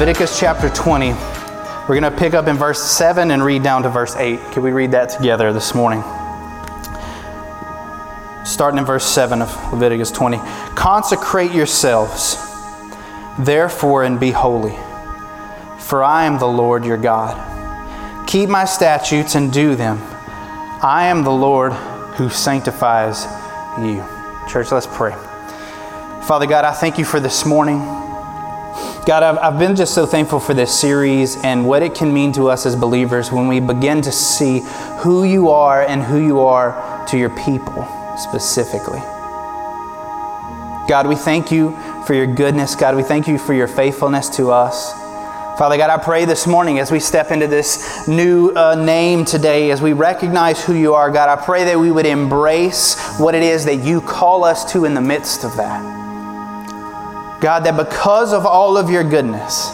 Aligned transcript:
Leviticus 0.00 0.40
chapter 0.40 0.70
20. 0.70 1.10
We're 1.10 2.00
going 2.00 2.04
to 2.04 2.10
pick 2.10 2.32
up 2.32 2.48
in 2.48 2.56
verse 2.56 2.82
7 2.82 3.30
and 3.30 3.44
read 3.44 3.62
down 3.62 3.82
to 3.82 3.90
verse 3.90 4.16
8. 4.16 4.40
Can 4.50 4.62
we 4.62 4.72
read 4.72 4.92
that 4.92 5.10
together 5.10 5.52
this 5.52 5.74
morning? 5.74 6.00
Starting 8.46 8.78
in 8.78 8.86
verse 8.86 9.04
7 9.04 9.42
of 9.42 9.72
Leviticus 9.74 10.10
20. 10.10 10.38
Consecrate 10.74 11.52
yourselves, 11.52 12.38
therefore, 13.40 14.04
and 14.04 14.18
be 14.18 14.30
holy, 14.30 14.74
for 15.78 16.02
I 16.02 16.24
am 16.24 16.38
the 16.38 16.48
Lord 16.48 16.86
your 16.86 16.96
God. 16.96 17.36
Keep 18.26 18.48
my 18.48 18.64
statutes 18.64 19.34
and 19.34 19.52
do 19.52 19.74
them. 19.76 19.98
I 20.82 21.08
am 21.08 21.24
the 21.24 21.30
Lord 21.30 21.74
who 22.14 22.30
sanctifies 22.30 23.26
you. 23.78 24.02
Church, 24.48 24.72
let's 24.72 24.86
pray. 24.86 25.12
Father 26.22 26.46
God, 26.46 26.64
I 26.64 26.72
thank 26.72 26.96
you 26.96 27.04
for 27.04 27.20
this 27.20 27.44
morning. 27.44 27.99
God, 29.06 29.22
I've, 29.22 29.38
I've 29.38 29.58
been 29.58 29.76
just 29.76 29.94
so 29.94 30.04
thankful 30.04 30.40
for 30.40 30.52
this 30.52 30.78
series 30.78 31.42
and 31.42 31.66
what 31.66 31.82
it 31.82 31.94
can 31.94 32.12
mean 32.12 32.32
to 32.32 32.50
us 32.50 32.66
as 32.66 32.76
believers 32.76 33.32
when 33.32 33.48
we 33.48 33.58
begin 33.58 34.02
to 34.02 34.12
see 34.12 34.60
who 34.98 35.24
you 35.24 35.48
are 35.48 35.82
and 35.82 36.02
who 36.02 36.18
you 36.18 36.40
are 36.40 37.06
to 37.06 37.16
your 37.16 37.30
people 37.30 37.88
specifically. 38.18 39.00
God, 40.86 41.06
we 41.08 41.14
thank 41.14 41.50
you 41.50 41.74
for 42.06 42.12
your 42.12 42.26
goodness. 42.26 42.74
God, 42.74 42.94
we 42.94 43.02
thank 43.02 43.26
you 43.26 43.38
for 43.38 43.54
your 43.54 43.68
faithfulness 43.68 44.28
to 44.36 44.50
us. 44.50 44.92
Father 45.58 45.78
God, 45.78 45.88
I 45.88 45.96
pray 46.02 46.26
this 46.26 46.46
morning 46.46 46.78
as 46.78 46.90
we 46.90 47.00
step 47.00 47.30
into 47.30 47.46
this 47.46 48.06
new 48.06 48.50
uh, 48.50 48.74
name 48.74 49.24
today, 49.24 49.70
as 49.70 49.80
we 49.80 49.94
recognize 49.94 50.62
who 50.62 50.74
you 50.74 50.94
are, 50.94 51.10
God, 51.10 51.28
I 51.28 51.42
pray 51.42 51.64
that 51.64 51.78
we 51.78 51.90
would 51.90 52.06
embrace 52.06 53.18
what 53.18 53.34
it 53.34 53.42
is 53.42 53.64
that 53.64 53.76
you 53.76 54.02
call 54.02 54.44
us 54.44 54.70
to 54.72 54.84
in 54.84 54.92
the 54.92 55.00
midst 55.00 55.44
of 55.44 55.56
that. 55.56 55.99
God, 57.40 57.64
that 57.64 57.76
because 57.76 58.34
of 58.34 58.44
all 58.44 58.76
of 58.76 58.90
your 58.90 59.02
goodness, 59.02 59.70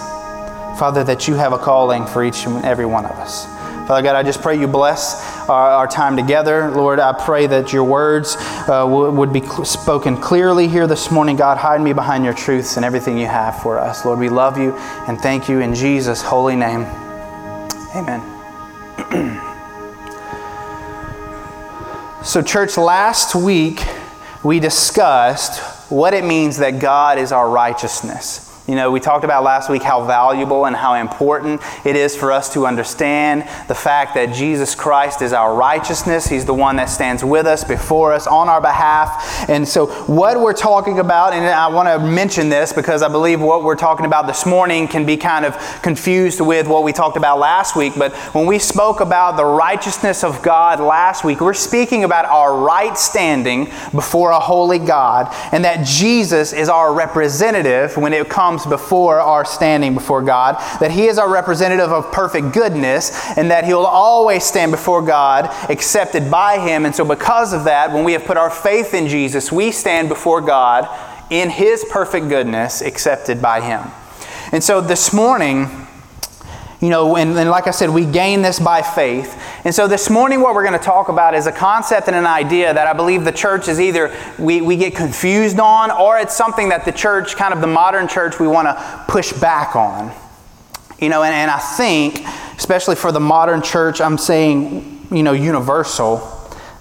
Father, 0.78 1.02
that 1.04 1.26
you 1.26 1.34
have 1.34 1.52
a 1.52 1.58
calling 1.58 2.06
for 2.06 2.22
each 2.22 2.46
and 2.46 2.64
every 2.64 2.86
one 2.86 3.04
of 3.04 3.12
us. 3.12 3.46
Father 3.88 4.02
God, 4.02 4.16
I 4.16 4.22
just 4.22 4.42
pray 4.42 4.58
you 4.58 4.66
bless 4.66 5.48
our, 5.48 5.70
our 5.70 5.86
time 5.86 6.16
together. 6.16 6.70
Lord, 6.70 6.98
I 6.98 7.12
pray 7.12 7.46
that 7.46 7.72
your 7.72 7.84
words 7.84 8.36
uh, 8.38 8.84
w- 8.84 9.12
would 9.12 9.32
be 9.32 9.40
cl- 9.40 9.64
spoken 9.64 10.16
clearly 10.16 10.66
here 10.66 10.86
this 10.86 11.10
morning. 11.10 11.36
God, 11.36 11.56
hide 11.56 11.80
me 11.80 11.92
behind 11.92 12.24
your 12.24 12.34
truths 12.34 12.76
and 12.76 12.84
everything 12.84 13.16
you 13.16 13.26
have 13.26 13.62
for 13.62 13.78
us. 13.78 14.04
Lord, 14.04 14.18
we 14.18 14.28
love 14.28 14.58
you 14.58 14.74
and 15.06 15.20
thank 15.20 15.48
you 15.48 15.60
in 15.60 15.74
Jesus' 15.74 16.20
holy 16.20 16.56
name. 16.56 16.82
Amen. 17.94 18.20
so, 22.24 22.42
church, 22.42 22.76
last 22.76 23.36
week 23.36 23.84
we 24.42 24.58
discussed 24.58 25.75
what 25.88 26.14
it 26.14 26.24
means 26.24 26.58
that 26.58 26.80
God 26.80 27.18
is 27.18 27.32
our 27.32 27.48
righteousness. 27.48 28.45
You 28.66 28.74
know, 28.74 28.90
we 28.90 28.98
talked 28.98 29.24
about 29.24 29.44
last 29.44 29.70
week 29.70 29.84
how 29.84 30.04
valuable 30.04 30.66
and 30.66 30.74
how 30.74 30.94
important 30.94 31.62
it 31.84 31.94
is 31.94 32.16
for 32.16 32.32
us 32.32 32.52
to 32.54 32.66
understand 32.66 33.42
the 33.68 33.76
fact 33.76 34.16
that 34.16 34.34
Jesus 34.34 34.74
Christ 34.74 35.22
is 35.22 35.32
our 35.32 35.54
righteousness. 35.54 36.26
He's 36.26 36.44
the 36.44 36.54
one 36.54 36.74
that 36.76 36.86
stands 36.86 37.22
with 37.22 37.46
us, 37.46 37.62
before 37.62 38.12
us, 38.12 38.26
on 38.26 38.48
our 38.48 38.60
behalf. 38.60 39.48
And 39.48 39.68
so, 39.68 39.86
what 40.06 40.40
we're 40.40 40.52
talking 40.52 40.98
about, 40.98 41.32
and 41.32 41.44
I 41.44 41.68
want 41.68 41.88
to 41.88 42.04
mention 42.04 42.48
this 42.48 42.72
because 42.72 43.02
I 43.02 43.08
believe 43.08 43.40
what 43.40 43.62
we're 43.62 43.76
talking 43.76 44.04
about 44.04 44.26
this 44.26 44.44
morning 44.44 44.88
can 44.88 45.06
be 45.06 45.16
kind 45.16 45.44
of 45.44 45.54
confused 45.82 46.40
with 46.40 46.66
what 46.66 46.82
we 46.82 46.92
talked 46.92 47.16
about 47.16 47.38
last 47.38 47.76
week. 47.76 47.92
But 47.96 48.16
when 48.34 48.46
we 48.46 48.58
spoke 48.58 48.98
about 48.98 49.36
the 49.36 49.44
righteousness 49.44 50.24
of 50.24 50.42
God 50.42 50.80
last 50.80 51.22
week, 51.22 51.40
we're 51.40 51.54
speaking 51.54 52.02
about 52.02 52.24
our 52.24 52.58
right 52.58 52.98
standing 52.98 53.66
before 53.92 54.32
a 54.32 54.40
holy 54.40 54.80
God, 54.80 55.32
and 55.52 55.64
that 55.64 55.86
Jesus 55.86 56.52
is 56.52 56.68
our 56.68 56.92
representative 56.92 57.96
when 57.96 58.12
it 58.12 58.28
comes 58.28 58.55
comes 58.56 58.68
before 58.68 59.20
our 59.20 59.44
standing 59.44 59.94
before 59.94 60.22
God, 60.22 60.56
that 60.80 60.90
He 60.90 61.06
is 61.06 61.18
our 61.18 61.30
representative 61.30 61.92
of 61.92 62.10
perfect 62.12 62.52
goodness, 62.52 63.12
and 63.36 63.50
that 63.50 63.64
He'll 63.64 63.80
always 63.80 64.44
stand 64.44 64.72
before 64.72 65.02
God 65.02 65.46
accepted 65.70 66.30
by 66.30 66.58
Him. 66.58 66.86
And 66.86 66.94
so, 66.94 67.04
because 67.04 67.52
of 67.52 67.64
that, 67.64 67.92
when 67.92 68.04
we 68.04 68.12
have 68.12 68.24
put 68.24 68.36
our 68.36 68.50
faith 68.50 68.94
in 68.94 69.08
Jesus, 69.08 69.52
we 69.52 69.70
stand 69.70 70.08
before 70.08 70.40
God 70.40 70.88
in 71.30 71.50
His 71.50 71.84
perfect 71.90 72.28
goodness, 72.28 72.80
accepted 72.80 73.42
by 73.42 73.60
Him. 73.60 73.90
And 74.52 74.64
so, 74.64 74.80
this 74.80 75.12
morning, 75.12 75.85
you 76.80 76.90
know, 76.90 77.16
and, 77.16 77.36
and, 77.38 77.48
like 77.48 77.66
I 77.66 77.70
said, 77.70 77.88
we 77.88 78.04
gain 78.04 78.42
this 78.42 78.58
by 78.58 78.82
faith. 78.82 79.40
And 79.64 79.74
so 79.74 79.88
this 79.88 80.10
morning, 80.10 80.40
what 80.42 80.54
we're 80.54 80.64
going 80.64 80.78
to 80.78 80.84
talk 80.84 81.08
about 81.08 81.34
is 81.34 81.46
a 81.46 81.52
concept 81.52 82.06
and 82.06 82.14
an 82.14 82.26
idea 82.26 82.74
that 82.74 82.86
I 82.86 82.92
believe 82.92 83.24
the 83.24 83.32
church 83.32 83.68
is 83.68 83.80
either 83.80 84.14
we, 84.38 84.60
we 84.60 84.76
get 84.76 84.94
confused 84.94 85.58
on 85.58 85.90
or 85.90 86.18
it's 86.18 86.36
something 86.36 86.68
that 86.68 86.84
the 86.84 86.92
church, 86.92 87.34
kind 87.34 87.54
of 87.54 87.62
the 87.62 87.66
modern 87.66 88.08
church, 88.08 88.38
we 88.38 88.46
want 88.46 88.68
to 88.68 89.04
push 89.08 89.32
back 89.32 89.74
on. 89.74 90.12
You 90.98 91.08
know, 91.08 91.22
and, 91.22 91.34
and 91.34 91.50
I 91.50 91.58
think, 91.58 92.26
especially 92.58 92.96
for 92.96 93.10
the 93.10 93.20
modern 93.20 93.62
church, 93.62 94.02
I'm 94.02 94.18
saying, 94.18 95.06
you 95.10 95.22
know, 95.22 95.32
universal, 95.32 96.18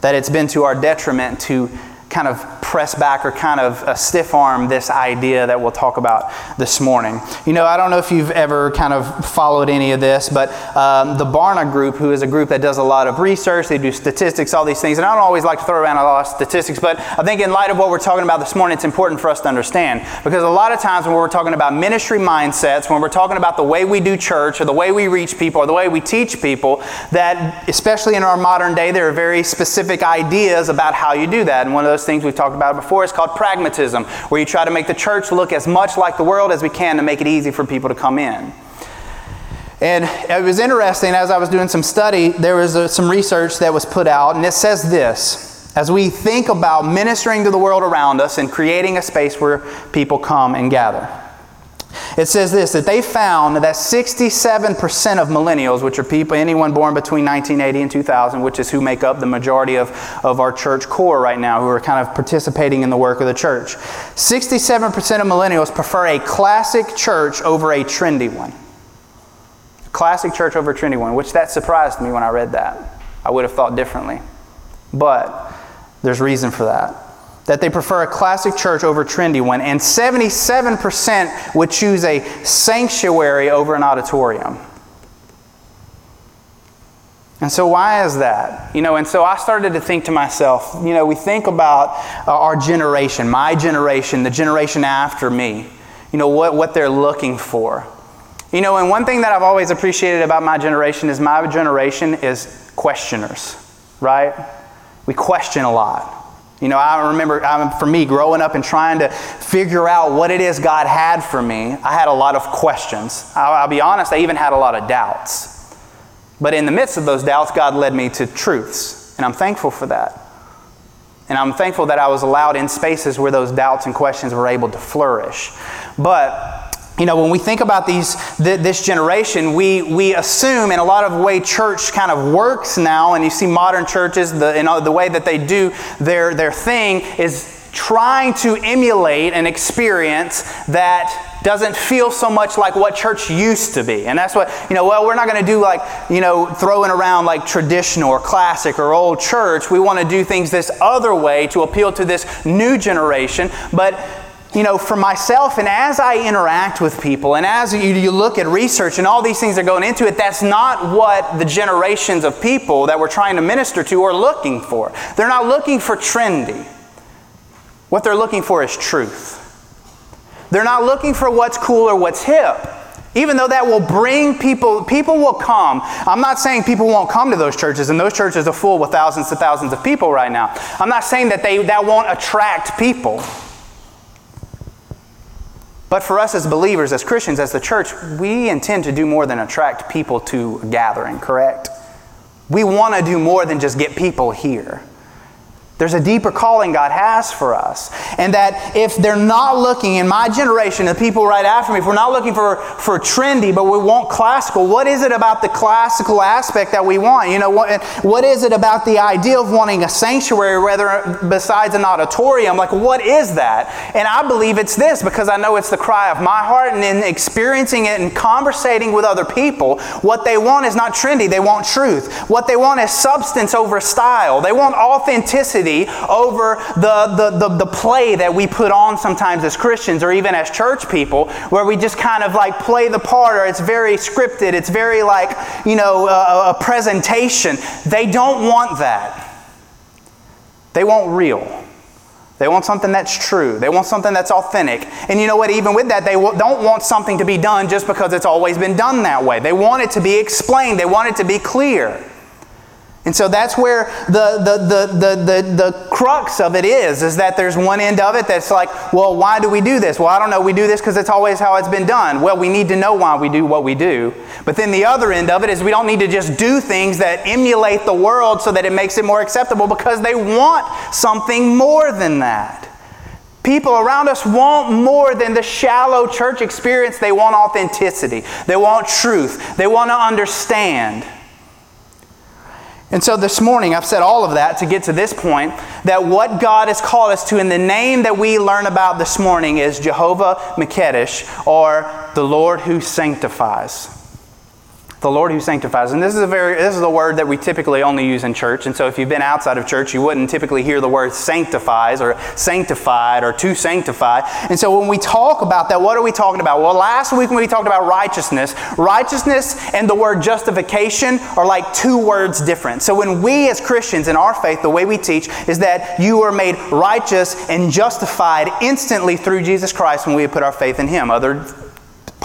that 0.02 0.14
it's 0.14 0.30
been 0.30 0.48
to 0.48 0.64
our 0.64 0.80
detriment 0.80 1.40
to 1.42 1.70
kind 2.16 2.30
of 2.30 2.62
press 2.62 2.96
back 2.96 3.26
or 3.26 3.32
kind 3.34 3.60
of 3.60 3.84
uh, 3.84 3.94
stiff 3.94 4.34
arm 4.34 4.70
this 4.70 4.90
idea 4.90 5.46
that 5.46 5.60
we'll 5.60 5.70
talk 5.70 5.98
about 5.98 6.32
this 6.58 6.80
morning. 6.80 7.20
You 7.46 7.52
know, 7.52 7.66
I 7.66 7.76
don't 7.76 7.92
know 7.92 7.98
if 7.98 8.10
you've 8.10 8.32
ever 8.32 8.72
kind 8.72 8.94
of 8.94 9.04
followed 9.26 9.70
any 9.70 9.92
of 9.92 10.00
this, 10.00 10.30
but 10.30 10.50
um, 10.78 11.18
the 11.18 11.26
Barna 11.26 11.70
Group, 11.70 11.96
who 11.96 12.14
is 12.14 12.22
a 12.22 12.28
group 12.28 12.48
that 12.50 12.62
does 12.62 12.78
a 12.78 12.84
lot 12.84 13.08
of 13.08 13.20
research, 13.20 13.68
they 13.68 13.78
do 13.78 13.92
statistics, 13.92 14.54
all 14.54 14.64
these 14.64 14.80
things, 14.80 14.98
and 14.98 15.06
I 15.06 15.14
don't 15.14 15.24
always 15.24 15.44
like 15.44 15.60
to 15.60 15.66
throw 15.66 15.76
around 15.76 15.98
a 15.98 16.04
lot 16.04 16.22
of 16.22 16.28
statistics, 16.28 16.80
but 16.80 16.98
I 17.00 17.24
think 17.24 17.42
in 17.42 17.52
light 17.52 17.70
of 17.70 17.78
what 17.78 17.90
we're 17.90 18.00
talking 18.00 18.24
about 18.24 18.40
this 18.40 18.56
morning, 18.56 18.76
it's 18.76 18.86
important 18.86 19.20
for 19.20 19.30
us 19.30 19.42
to 19.42 19.50
understand 19.50 20.08
because 20.24 20.42
a 20.42 20.48
lot 20.48 20.72
of 20.72 20.80
times 20.80 21.06
when 21.06 21.16
we're 21.16 21.28
talking 21.28 21.54
about 21.54 21.74
ministry 21.74 22.18
mindsets, 22.18 22.90
when 22.90 23.02
we're 23.02 23.10
talking 23.10 23.36
about 23.36 23.58
the 23.58 23.64
way 23.64 23.84
we 23.84 24.00
do 24.00 24.16
church 24.16 24.62
or 24.62 24.66
the 24.66 24.74
way 24.74 24.94
we 24.94 25.10
reach 25.10 25.38
people 25.38 25.60
or 25.60 25.68
the 25.68 25.74
way 25.74 25.90
we 25.90 26.00
teach 26.00 26.42
people, 26.42 26.82
that 27.12 27.68
especially 27.68 28.16
in 28.16 28.24
our 28.24 28.38
modern 28.38 28.74
day, 28.74 28.92
there 28.92 29.10
are 29.10 29.14
very 29.14 29.44
specific 29.44 30.02
ideas 30.02 30.70
about 30.70 30.94
how 30.94 31.12
you 31.12 31.28
do 31.28 31.44
that. 31.44 31.66
And 31.66 31.76
one 31.76 31.84
of 31.84 31.92
those 31.92 32.05
things 32.06 32.24
we've 32.24 32.36
talked 32.36 32.56
about 32.56 32.76
before 32.76 33.04
is 33.04 33.12
called 33.12 33.36
pragmatism, 33.36 34.06
where 34.30 34.40
you 34.40 34.46
try 34.46 34.66
to 34.66 34.72
make 34.72 34.88
the 34.88 34.94
church 34.94 35.32
look 35.32 35.52
as 35.52 35.68
much 35.68 35.98
like 35.98 36.18
the 36.18 36.24
world 36.24 36.52
as 36.52 36.62
we 36.62 36.70
can 36.70 36.98
to 36.98 37.04
make 37.04 37.22
it 37.22 37.28
easy 37.28 37.52
for 37.52 37.66
people 37.66 37.90
to 37.90 37.96
come 37.96 38.20
in. 38.20 38.54
And 39.82 40.06
it 40.30 40.44
was 40.44 40.60
interesting 40.60 41.14
as 41.14 41.32
I 41.32 41.38
was 41.38 41.50
doing 41.50 41.68
some 41.68 41.84
study, 41.84 42.30
there 42.30 42.56
was 42.56 42.76
a, 42.76 42.88
some 42.88 43.10
research 43.10 43.60
that 43.60 43.74
was 43.74 43.86
put 43.86 44.08
out, 44.08 44.36
and 44.36 44.46
it 44.46 44.54
says 44.54 44.90
this 44.90 45.76
as 45.76 45.92
we 45.92 46.10
think 46.10 46.48
about 46.48 46.84
ministering 46.84 47.44
to 47.44 47.52
the 47.52 47.58
world 47.58 47.84
around 47.84 48.22
us 48.22 48.38
and 48.38 48.50
creating 48.50 48.98
a 48.98 49.02
space 49.02 49.42
where 49.42 49.60
people 49.92 50.18
come 50.18 50.56
and 50.56 50.72
gather. 50.72 51.25
It 52.18 52.28
says 52.28 52.52
this 52.52 52.72
that 52.74 52.86
they 52.86 53.02
found 53.02 53.58
that 53.58 53.76
67% 53.76 55.18
of 55.18 55.28
millennials, 55.30 55.82
which 55.82 56.00
are 56.00 56.04
people, 56.04 56.36
anyone 56.36 56.74
born 56.74 56.94
between 56.94 57.26
1980 57.26 57.82
and 57.82 57.92
2000, 57.92 58.42
which 58.42 58.60
is 58.60 58.70
who 58.70 58.82
make 58.82 59.04
up 59.04 59.20
the 59.20 59.26
majority 59.26 59.76
of, 59.76 59.92
of 60.24 60.40
our 60.40 60.52
church 60.52 60.88
core 60.88 61.20
right 61.22 61.40
now, 61.40 61.62
who 61.62 61.68
are 61.68 61.80
kind 61.80 62.06
of 62.06 62.14
participating 62.16 62.82
in 62.82 62.90
the 62.90 62.98
work 62.98 63.22
of 63.22 63.28
the 63.28 63.34
church, 63.34 63.76
67% 64.16 65.22
of 65.22 65.28
millennials 65.28 65.74
prefer 65.74 66.08
a 66.08 66.20
classic 66.20 66.96
church 66.96 67.42
over 67.42 67.72
a 67.72 67.84
trendy 67.84 68.32
one. 68.32 68.54
Classic 69.92 70.34
church 70.34 70.56
over 70.56 70.72
a 70.72 70.76
trendy 70.76 71.00
one, 71.00 71.16
which 71.16 71.34
that 71.34 71.52
surprised 71.52 72.02
me 72.02 72.12
when 72.12 72.24
I 72.24 72.30
read 72.30 72.52
that. 72.54 73.02
I 73.24 73.32
would 73.32 73.44
have 73.44 73.54
thought 73.54 73.76
differently. 73.76 74.22
But 74.94 75.54
there's 76.04 76.22
reason 76.22 76.52
for 76.52 76.66
that 76.66 77.05
that 77.46 77.62
they 77.62 77.70
prefer 77.70 78.04
a 78.04 78.08
classic 78.08 78.56
church 78.56 78.84
over 78.84 79.02
a 79.02 79.06
trendy 79.06 79.42
one, 79.42 79.62
and 79.62 79.80
77% 79.80 81.56
would 81.56 81.72
choose 81.72 82.04
a 82.04 82.22
sanctuary 82.44 83.50
over 83.50 83.76
an 83.76 83.84
auditorium. 83.84 84.58
And 87.42 87.52
so, 87.52 87.68
why 87.68 88.06
is 88.06 88.18
that? 88.18 88.76
You 88.76 88.82
know, 88.82 88.96
and 88.96 89.06
so 89.06 89.24
I 89.24 89.38
started 89.38 89.74
to 89.74 89.82
think 89.82 90.06
to 90.06 90.12
myself, 90.12 90.74
you 90.84 90.94
know, 90.94 91.06
we 91.06 91.16
think 91.16 91.48
about 91.48 91.90
uh, 92.28 92.32
our 92.32 92.56
generation, 92.56 93.30
my 93.30 93.56
generation, 93.56 94.24
the 94.24 94.30
generation 94.30 94.84
after 94.84 95.30
me, 95.30 95.70
you 96.12 96.18
know, 96.18 96.30
what, 96.30 96.56
what 96.56 96.74
they're 96.74 96.90
looking 96.90 97.38
for. 97.38 97.86
You 98.52 98.62
know, 98.62 98.78
and 98.78 98.90
one 98.90 99.06
thing 99.06 99.22
that 99.22 99.34
I've 99.34 99.44
always 99.44 99.70
appreciated 99.70 100.22
about 100.22 100.42
my 100.44 100.58
generation 100.58 101.10
is 101.10 101.20
my 101.20 101.46
generation 101.46 102.14
is 102.16 102.72
questioners, 102.76 103.58
right? 104.00 104.34
We 105.06 105.14
question 105.14 105.66
a 105.66 105.72
lot. 105.72 106.25
You 106.62 106.70
know, 106.70 106.78
I 106.78 107.10
remember 107.10 107.42
for 107.80 107.86
me 107.86 108.06
growing 108.06 108.42
up 108.42 108.56
and 108.56 108.64
trying 108.64 109.00
to 109.00 109.10
figure 109.10 109.88
out 109.90 110.14
what 110.14 110.32
it 110.32 110.40
is 110.40 110.60
God 110.60 110.88
had 110.88 111.22
for 111.22 111.42
me, 111.42 111.74
I 111.74 111.94
had 111.94 112.08
a 112.08 112.14
lot 112.14 112.36
of 112.36 112.44
questions. 112.44 113.32
I'll, 113.36 113.54
I'll, 113.54 113.68
be 113.68 113.82
honest, 113.82 114.14
I 114.14 114.20
even 114.20 114.38
had 114.38 114.54
a 114.54 114.58
lot 114.58 114.74
of 114.74 114.88
doubts. 114.88 115.76
But 116.40 116.54
in 116.54 116.66
the 116.66 116.72
midst 116.72 116.98
of 116.98 117.06
those 117.06 117.24
doubts, 117.24 117.52
God 117.52 117.76
led 117.76 117.94
me 117.94 118.10
to 118.10 118.28
truths. 118.28 119.18
And 119.18 119.26
I'm 119.26 119.34
thankful 119.34 119.72
for 119.72 119.86
that. 119.88 120.22
And 121.28 121.38
I'm 121.38 121.54
thankful 121.54 121.88
that 121.88 122.00
I 122.00 122.08
was 122.08 122.22
allowed 122.22 122.56
in 122.56 122.70
spaces 122.70 123.18
where 123.18 123.32
those 123.32 123.52
doubts 123.52 123.86
and 123.86 123.96
questions 123.96 124.34
were 124.34 124.48
able 124.48 124.70
to 124.70 124.78
flourish. 124.78 125.52
But 125.98 126.65
you 126.98 127.06
know, 127.06 127.22
when 127.22 127.30
we 127.30 127.40
think 127.40 127.60
about 127.60 127.86
these, 127.86 128.16
th- 128.38 128.62
this 128.62 128.86
generation, 128.86 129.54
we, 129.54 129.82
we 129.82 130.16
assume 130.16 130.72
in 130.72 130.80
a 130.80 130.84
lot 130.84 131.04
of 131.04 131.20
way 131.20 131.42
church 131.42 131.92
kind 131.92 132.10
of 132.10 132.34
works 132.34 132.78
now, 132.78 133.16
and 133.16 133.24
you 133.24 133.30
see 133.30 133.48
modern 133.48 133.86
churches, 133.86 134.32
the, 134.32 134.56
you 134.56 134.64
know, 134.64 134.80
the 134.80 134.92
way 134.92 135.10
that 135.10 135.26
they 135.26 135.38
do 135.38 135.74
their, 136.00 136.34
their 136.34 136.54
thing 136.54 137.02
is 137.18 137.52
trying 137.74 138.34
to 138.34 138.56
emulate 138.64 139.34
an 139.34 139.46
experience 139.46 140.44
that 140.68 141.40
doesn't 141.44 141.76
feel 141.76 142.10
so 142.10 142.30
much 142.30 142.58
like 142.58 142.76
what 142.76 142.96
church 142.96 143.30
used 143.30 143.74
to 143.74 143.84
be. 143.84 144.08
And 144.08 144.18
that's 144.18 144.34
what, 144.34 144.50
you 144.70 144.76
know, 144.76 144.88
well, 144.88 145.06
we're 145.06 145.16
not 145.16 145.28
going 145.28 145.40
to 145.40 145.46
do 145.46 145.60
like, 145.60 145.82
you 146.10 146.22
know, 146.22 146.46
throwing 146.46 146.90
around 146.90 147.26
like 147.26 147.46
traditional 147.46 148.10
or 148.10 148.20
classic 148.20 148.80
or 148.80 148.94
old 148.94 149.20
church. 149.20 149.70
We 149.70 149.80
want 149.80 150.00
to 150.00 150.08
do 150.08 150.24
things 150.24 150.50
this 150.50 150.72
other 150.82 151.14
way 151.14 151.48
to 151.48 151.64
appeal 151.64 151.92
to 151.94 152.06
this 152.06 152.46
new 152.46 152.78
generation. 152.78 153.52
But 153.74 153.94
you 154.56 154.64
know, 154.64 154.78
for 154.78 154.96
myself, 154.96 155.58
and 155.58 155.68
as 155.68 156.00
I 156.00 156.26
interact 156.26 156.80
with 156.80 157.02
people, 157.02 157.36
and 157.36 157.46
as 157.46 157.74
you, 157.74 157.82
you, 157.82 158.12
look 158.12 158.38
at 158.38 158.48
research 158.48 158.98
and 158.98 159.06
all 159.06 159.22
these 159.22 159.40
things 159.40 159.58
are 159.58 159.64
going 159.64 159.84
into 159.84 160.08
it, 160.08 160.18
that's 160.18 160.42
not 160.42 160.96
what 160.96 161.38
the 161.38 161.44
generations 161.44 162.24
of 162.24 162.42
people 162.42 162.86
that 162.86 162.98
we're 162.98 163.10
trying 163.10 163.36
to 163.36 163.42
minister 163.42 163.84
to 163.84 164.04
are 164.04 164.14
looking 164.14 164.62
for. 164.62 164.94
They're 165.18 165.28
not 165.28 165.46
looking 165.48 165.80
for 165.80 165.98
trendy. 165.98 166.66
What 167.90 168.06
they're 168.06 168.16
looking 168.16 168.42
for 168.42 168.64
is 168.64 168.76
truth. 168.78 169.42
They're 170.52 170.64
not 170.64 170.84
looking 170.84 171.14
for 171.14 171.30
what's 171.30 171.58
cool 171.58 171.90
or 171.90 171.96
what's 171.98 172.24
hip. 172.24 172.56
Even 173.14 173.38
though 173.38 173.48
that 173.48 173.66
will 173.66 173.80
bring 173.80 174.38
people, 174.38 174.84
people 174.84 175.18
will 175.18 175.34
come. 175.34 175.82
I'm 175.84 176.22
not 176.22 176.40
saying 176.40 176.64
people 176.64 176.88
won't 176.88 177.10
come 177.10 177.32
to 177.32 177.38
those 177.38 177.56
churches, 177.56 177.90
and 177.90 178.00
those 178.00 178.14
churches 178.14 178.48
are 178.48 178.54
full 178.54 178.78
with 178.78 178.92
thousands 178.92 179.30
and 179.32 179.40
thousands 179.40 179.74
of 179.74 179.84
people 179.84 180.12
right 180.12 180.32
now. 180.32 180.54
I'm 180.80 180.90
not 180.90 181.04
saying 181.04 181.30
that 181.30 181.44
they, 181.44 181.64
that 181.64 181.86
won't 181.86 182.10
attract 182.10 182.80
people. 182.80 183.22
But 185.96 186.04
for 186.04 186.20
us 186.20 186.36
as 186.36 186.46
believers, 186.46 186.92
as 186.92 187.06
Christians, 187.06 187.40
as 187.40 187.54
the 187.54 187.60
church, 187.62 187.94
we 188.20 188.50
intend 188.50 188.84
to 188.84 188.92
do 188.92 189.06
more 189.06 189.26
than 189.26 189.40
attract 189.40 189.90
people 189.90 190.20
to 190.20 190.60
a 190.62 190.66
gathering, 190.66 191.20
correct? 191.20 191.70
We 192.50 192.66
want 192.66 192.96
to 192.96 193.02
do 193.02 193.18
more 193.18 193.46
than 193.46 193.62
just 193.62 193.80
get 193.80 193.96
people 193.96 194.32
here. 194.32 194.84
There's 195.78 195.94
a 195.94 196.00
deeper 196.00 196.32
calling 196.32 196.72
God 196.72 196.92
has 196.92 197.34
for 197.34 197.54
us. 197.54 197.92
And 198.18 198.34
that 198.34 198.78
if 198.78 198.96
they're 198.96 199.18
not 199.18 199.58
looking, 199.58 199.96
in 199.96 200.08
my 200.08 200.30
generation, 200.30 200.86
the 200.86 200.96
people 200.96 201.28
right 201.28 201.46
after 201.46 201.74
me, 201.74 201.80
if 201.80 201.86
we're 201.86 201.94
not 201.94 202.14
looking 202.14 202.34
for, 202.34 202.56
for 202.80 202.98
trendy, 202.98 203.54
but 203.54 203.66
we 203.66 203.78
want 203.78 204.10
classical, 204.10 204.68
what 204.68 204.88
is 204.88 205.02
it 205.02 205.12
about 205.12 205.42
the 205.42 205.50
classical 205.50 206.22
aspect 206.22 206.72
that 206.72 206.86
we 206.86 206.98
want? 206.98 207.30
You 207.30 207.40
know, 207.40 207.50
what, 207.50 207.84
what 208.06 208.24
is 208.24 208.44
it 208.44 208.54
about 208.54 208.86
the 208.86 209.00
idea 209.00 209.38
of 209.38 209.52
wanting 209.52 209.84
a 209.84 209.90
sanctuary 209.90 210.64
rather 210.64 211.20
besides 211.28 211.76
an 211.76 211.84
auditorium? 211.84 212.56
Like, 212.56 212.72
what 212.72 213.02
is 213.02 213.36
that? 213.36 213.68
And 213.94 214.08
I 214.08 214.26
believe 214.26 214.58
it's 214.58 214.78
this 214.78 215.04
because 215.04 215.28
I 215.28 215.36
know 215.36 215.58
it's 215.58 215.70
the 215.70 215.78
cry 215.78 216.10
of 216.10 216.24
my 216.24 216.40
heart 216.40 216.72
and 216.72 216.86
in 216.86 217.04
experiencing 217.04 217.86
it 217.86 218.00
and 218.00 218.16
conversating 218.16 218.94
with 218.94 219.04
other 219.04 219.26
people, 219.26 219.82
what 220.02 220.24
they 220.24 220.38
want 220.38 220.66
is 220.66 220.76
not 220.76 220.94
trendy, 220.94 221.30
they 221.30 221.42
want 221.42 221.66
truth. 221.66 222.30
What 222.30 222.48
they 222.48 222.56
want 222.56 222.80
is 222.80 222.92
substance 222.92 223.54
over 223.54 223.82
style. 223.82 224.40
They 224.40 224.54
want 224.54 224.74
authenticity 224.76 225.65
over 226.08 226.56
the, 226.76 227.14
the, 227.18 227.38
the, 227.38 227.58
the, 227.58 227.66
play 227.66 228.16
that 228.16 228.34
we 228.34 228.48
put 228.48 228.72
on 228.72 228.98
sometimes 228.98 229.44
as 229.44 229.58
Christians 229.58 230.04
or 230.04 230.12
even 230.12 230.36
as 230.36 230.50
church 230.50 230.90
people, 230.90 231.30
where 231.50 231.66
we 231.66 231.76
just 231.76 231.98
kind 231.98 232.24
of 232.24 232.34
like 232.34 232.60
play 232.60 232.88
the 232.88 233.00
part 233.00 233.36
or 233.36 233.46
it's 233.46 233.60
very 233.60 233.96
scripted, 233.96 234.54
it's 234.54 234.70
very 234.70 235.04
like, 235.04 235.36
you 235.66 235.76
know, 235.76 236.08
a, 236.08 236.52
a 236.52 236.58
presentation. 236.60 237.58
They 237.86 238.10
don't 238.10 238.48
want 238.48 238.80
that. 238.80 239.32
They 240.74 240.84
want 240.84 241.10
real. 241.10 241.66
They 242.38 242.50
want 242.50 242.66
something 242.66 242.92
that's 242.92 243.18
true. 243.18 243.60
They 243.60 243.70
want 243.70 243.86
something 243.86 244.14
that's 244.14 244.32
authentic. 244.32 244.88
And 245.10 245.20
you 245.22 245.28
know 245.28 245.38
what? 245.38 245.50
Even 245.50 245.74
with 245.74 245.88
that, 245.88 246.04
they 246.04 246.14
don't 246.14 246.64
want 246.64 246.84
something 246.84 247.18
to 247.18 247.26
be 247.26 247.38
done 247.38 247.70
just 247.70 247.88
because 247.88 248.12
it's 248.12 248.26
always 248.26 248.58
been 248.58 248.76
done 248.76 249.04
that 249.04 249.24
way. 249.24 249.40
They 249.40 249.54
want 249.54 249.84
it 249.84 249.92
to 249.92 250.02
be 250.02 250.20
explained, 250.20 250.80
they 250.80 250.86
want 250.86 251.08
it 251.10 251.16
to 251.18 251.24
be 251.26 251.40
clear. 251.40 252.04
And 253.06 253.16
so 253.16 253.28
that's 253.28 253.56
where 253.56 253.86
the, 254.08 254.42
the, 254.44 254.58
the, 254.98 255.16
the, 255.16 255.42
the, 255.56 255.88
crux 255.92 256.40
of 256.40 256.56
it 256.56 256.66
is, 256.66 257.04
is 257.04 257.16
that 257.18 257.38
there's 257.38 257.56
one 257.56 257.80
end 257.80 258.00
of 258.00 258.16
it 258.16 258.28
that's 258.28 258.50
like, 258.50 258.92
well, 258.92 259.16
why 259.16 259.40
do 259.40 259.48
we 259.48 259.62
do 259.62 259.80
this? 259.80 260.00
Well, 260.00 260.08
I 260.08 260.18
don't 260.18 260.32
know. 260.32 260.42
We 260.42 260.54
do 260.54 260.66
this 260.66 260.82
because 260.82 260.98
it's 260.98 261.10
always 261.10 261.40
how 261.40 261.56
it's 261.58 261.68
been 261.68 261.86
done. 261.86 262.20
Well, 262.20 262.36
we 262.36 262.50
need 262.50 262.68
to 262.70 262.76
know 262.76 262.96
why 262.96 263.16
we 263.16 263.30
do 263.30 263.46
what 263.46 263.64
we 263.64 263.76
do. 263.76 264.12
But 264.44 264.56
then 264.56 264.72
the 264.72 264.86
other 264.86 265.14
end 265.14 265.30
of 265.30 265.44
it 265.44 265.52
is 265.52 265.62
we 265.62 265.70
don't 265.70 265.86
need 265.86 266.00
to 266.00 266.08
just 266.08 266.38
do 266.40 266.60
things 266.60 266.98
that 266.98 267.22
emulate 267.28 267.86
the 267.86 267.94
world 267.94 268.42
so 268.42 268.52
that 268.52 268.66
it 268.66 268.74
makes 268.74 268.98
it 268.98 269.06
more 269.06 269.22
acceptable 269.22 269.68
because 269.68 270.02
they 270.02 270.16
want 270.16 270.66
something 270.94 271.56
more 271.56 271.92
than 271.92 272.20
that. 272.20 272.68
People 273.44 273.74
around 273.74 274.10
us 274.10 274.26
want 274.26 274.74
more 274.74 275.14
than 275.14 275.36
the 275.36 275.44
shallow 275.44 276.08
church 276.08 276.42
experience. 276.42 276.98
They 276.98 277.12
want 277.12 277.36
authenticity. 277.36 278.24
They 278.48 278.56
want 278.56 278.88
truth. 278.88 279.56
They 279.58 279.68
want 279.68 279.92
to 279.92 279.96
understand. 279.96 281.06
And 282.92 283.04
so 283.04 283.18
this 283.18 283.42
morning, 283.42 283.74
I've 283.74 283.86
said 283.86 284.02
all 284.02 284.24
of 284.24 284.36
that 284.36 284.60
to 284.60 284.66
get 284.66 284.84
to 284.84 284.94
this 284.94 285.12
point 285.12 285.52
that 285.86 286.06
what 286.06 286.40
God 286.40 286.68
has 286.68 286.82
called 286.82 287.12
us 287.12 287.28
to 287.30 287.40
in 287.40 287.50
the 287.50 287.58
name 287.58 288.04
that 288.04 288.18
we 288.18 288.38
learn 288.38 288.68
about 288.68 289.00
this 289.00 289.18
morning 289.18 289.58
is 289.58 289.80
Jehovah 289.80 290.36
Makedesh, 290.56 291.48
or 291.48 292.12
the 292.14 292.24
Lord 292.24 292.62
who 292.62 292.80
sanctifies 292.82 294.05
the 295.02 295.12
Lord 295.12 295.32
who 295.32 295.40
sanctifies. 295.40 295.92
And 295.92 296.02
this 296.02 296.16
is 296.16 296.22
a 296.22 296.28
very 296.28 296.56
this 296.56 296.76
is 296.76 296.82
a 296.82 296.90
word 296.90 297.18
that 297.18 297.28
we 297.28 297.38
typically 297.38 297.84
only 297.84 298.08
use 298.08 298.24
in 298.24 298.34
church. 298.34 298.66
And 298.66 298.76
so 298.76 298.88
if 298.88 298.98
you've 298.98 299.10
been 299.10 299.22
outside 299.22 299.58
of 299.58 299.68
church, 299.68 299.94
you 299.94 300.02
wouldn't 300.02 300.30
typically 300.30 300.64
hear 300.64 300.82
the 300.82 300.90
word 300.90 301.14
sanctifies 301.14 302.02
or 302.02 302.20
sanctified 302.36 303.24
or 303.24 303.34
to 303.34 303.54
sanctify. 303.56 304.22
And 304.50 304.60
so 304.60 304.80
when 304.80 304.88
we 304.88 304.98
talk 304.98 305.42
about 305.42 305.70
that, 305.70 305.82
what 305.82 305.98
are 305.98 306.04
we 306.04 306.12
talking 306.12 306.42
about? 306.42 306.62
Well, 306.62 306.74
last 306.74 307.12
week 307.16 307.30
when 307.30 307.38
we 307.38 307.48
talked 307.48 307.68
about 307.68 307.86
righteousness, 307.86 308.56
righteousness 308.78 309.74
and 309.74 309.90
the 309.90 309.96
word 309.96 310.22
justification 310.22 311.20
are 311.38 311.46
like 311.46 311.74
two 311.74 311.98
words 311.98 312.42
different. 312.42 312.82
So 312.82 312.96
when 312.96 313.22
we 313.22 313.50
as 313.50 313.62
Christians 313.62 314.08
in 314.08 314.16
our 314.16 314.34
faith, 314.34 314.62
the 314.62 314.70
way 314.70 314.86
we 314.86 314.98
teach 314.98 315.30
is 315.48 315.60
that 315.60 316.00
you 316.00 316.22
are 316.22 316.32
made 316.32 316.56
righteous 316.72 317.50
and 317.50 317.72
justified 317.72 318.50
instantly 318.62 319.18
through 319.18 319.44
Jesus 319.44 319.72
Christ 319.72 320.08
when 320.08 320.16
we 320.16 320.26
put 320.28 320.42
our 320.42 320.52
faith 320.52 320.80
in 320.80 320.88
him. 320.88 321.12
Other 321.12 321.46